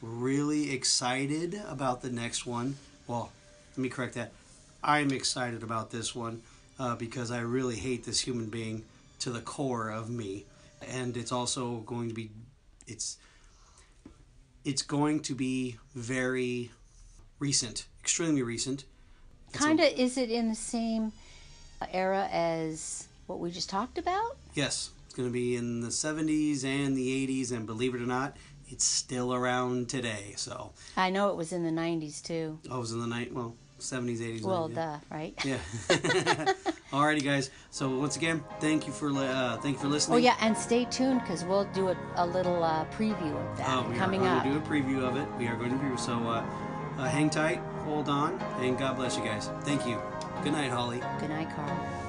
really 0.00 0.72
excited 0.72 1.60
about 1.68 2.02
the 2.02 2.10
next 2.10 2.46
one. 2.46 2.76
Well, 3.06 3.30
let 3.72 3.78
me 3.78 3.88
correct 3.88 4.14
that. 4.14 4.32
I'm 4.82 5.10
excited 5.12 5.62
about 5.62 5.90
this 5.90 6.14
one 6.14 6.42
uh, 6.78 6.96
because 6.96 7.30
I 7.30 7.40
really 7.40 7.76
hate 7.76 8.04
this 8.04 8.20
human 8.20 8.46
being 8.46 8.84
to 9.20 9.30
the 9.30 9.40
core 9.40 9.90
of 9.90 10.10
me, 10.10 10.44
and 10.90 11.16
it's 11.16 11.32
also 11.32 11.76
going 11.78 12.08
to 12.08 12.14
be 12.14 12.30
it's 12.86 13.18
it's 14.64 14.82
going 14.82 15.20
to 15.20 15.34
be 15.34 15.76
very 15.94 16.70
recent, 17.38 17.86
extremely 18.00 18.42
recent. 18.42 18.84
Kind 19.52 19.80
of 19.80 19.86
is 19.98 20.16
it 20.16 20.30
in 20.30 20.48
the 20.48 20.54
same 20.54 21.12
era 21.92 22.28
as 22.32 23.08
what 23.26 23.40
we 23.40 23.50
just 23.50 23.68
talked 23.68 23.98
about 23.98 24.36
Yes, 24.54 24.90
it's 25.06 25.14
going 25.14 25.28
to 25.28 25.32
be 25.32 25.56
in 25.56 25.80
the 25.80 25.88
70s 25.88 26.64
and 26.64 26.96
the 26.96 27.26
80s, 27.26 27.52
and 27.52 27.66
believe 27.66 27.94
it 27.94 28.00
or 28.00 28.06
not, 28.06 28.36
it's 28.68 28.84
still 28.84 29.34
around 29.34 29.88
today. 29.88 30.34
So 30.36 30.72
i 30.96 31.10
know 31.10 31.30
it 31.30 31.36
was 31.36 31.52
in 31.52 31.62
the 31.64 31.70
90s 31.70 32.22
too 32.22 32.58
oh, 32.70 32.76
I 32.76 32.78
was 32.78 32.92
in 32.92 33.00
the 33.00 33.06
night, 33.06 33.32
well, 33.32 33.54
70s, 33.80 34.18
80s. 34.18 34.42
well 34.42 34.68
90s. 34.68 34.74
duh 34.74 34.98
right 35.10 35.44
Yeah. 35.44 35.58
Alrighty, 36.92 37.24
guys. 37.24 37.50
So 37.70 37.88
once 37.88 38.16
again, 38.16 38.44
thank 38.60 38.86
you 38.86 38.92
for 38.92 39.08
uh, 39.10 39.56
thank 39.62 39.76
you 39.76 39.80
for 39.82 39.88
listening. 39.88 40.16
Oh 40.16 40.18
yeah, 40.20 40.36
and 40.40 40.56
stay 40.56 40.84
tuned 40.84 41.20
because 41.22 41.42
we'll 41.42 41.64
do 41.72 41.88
a, 41.88 41.96
a 42.16 42.26
little 42.26 42.62
uh, 42.62 42.84
preview 42.86 43.34
of 43.34 43.56
that 43.56 43.68
Uh, 43.78 43.88
we 43.88 43.94
coming 43.96 44.22
are 44.26 44.36
up. 44.38 44.44
going 44.44 44.60
to 44.60 44.60
do 44.60 44.66
a 44.66 44.80
preview 44.82 45.02
of 45.08 45.16
it. 45.16 45.26
We 45.38 45.46
are 45.46 45.56
going 45.56 45.70
to 45.70 45.76
preview. 45.78 45.98
So 45.98 46.12
uh, 46.28 46.44
uh, 46.98 47.08
hang 47.08 47.30
tight, 47.30 47.58
hold 47.86 48.10
on, 48.10 48.38
and 48.60 48.78
God 48.78 48.96
bless 48.96 49.16
you 49.16 49.24
guys. 49.24 49.48
Thank 49.62 49.86
you. 49.86 49.98
Good 50.44 50.52
night, 50.52 50.70
Holly. 50.70 51.00
Good 51.18 51.30
night, 51.30 51.48
Carl. 51.56 52.01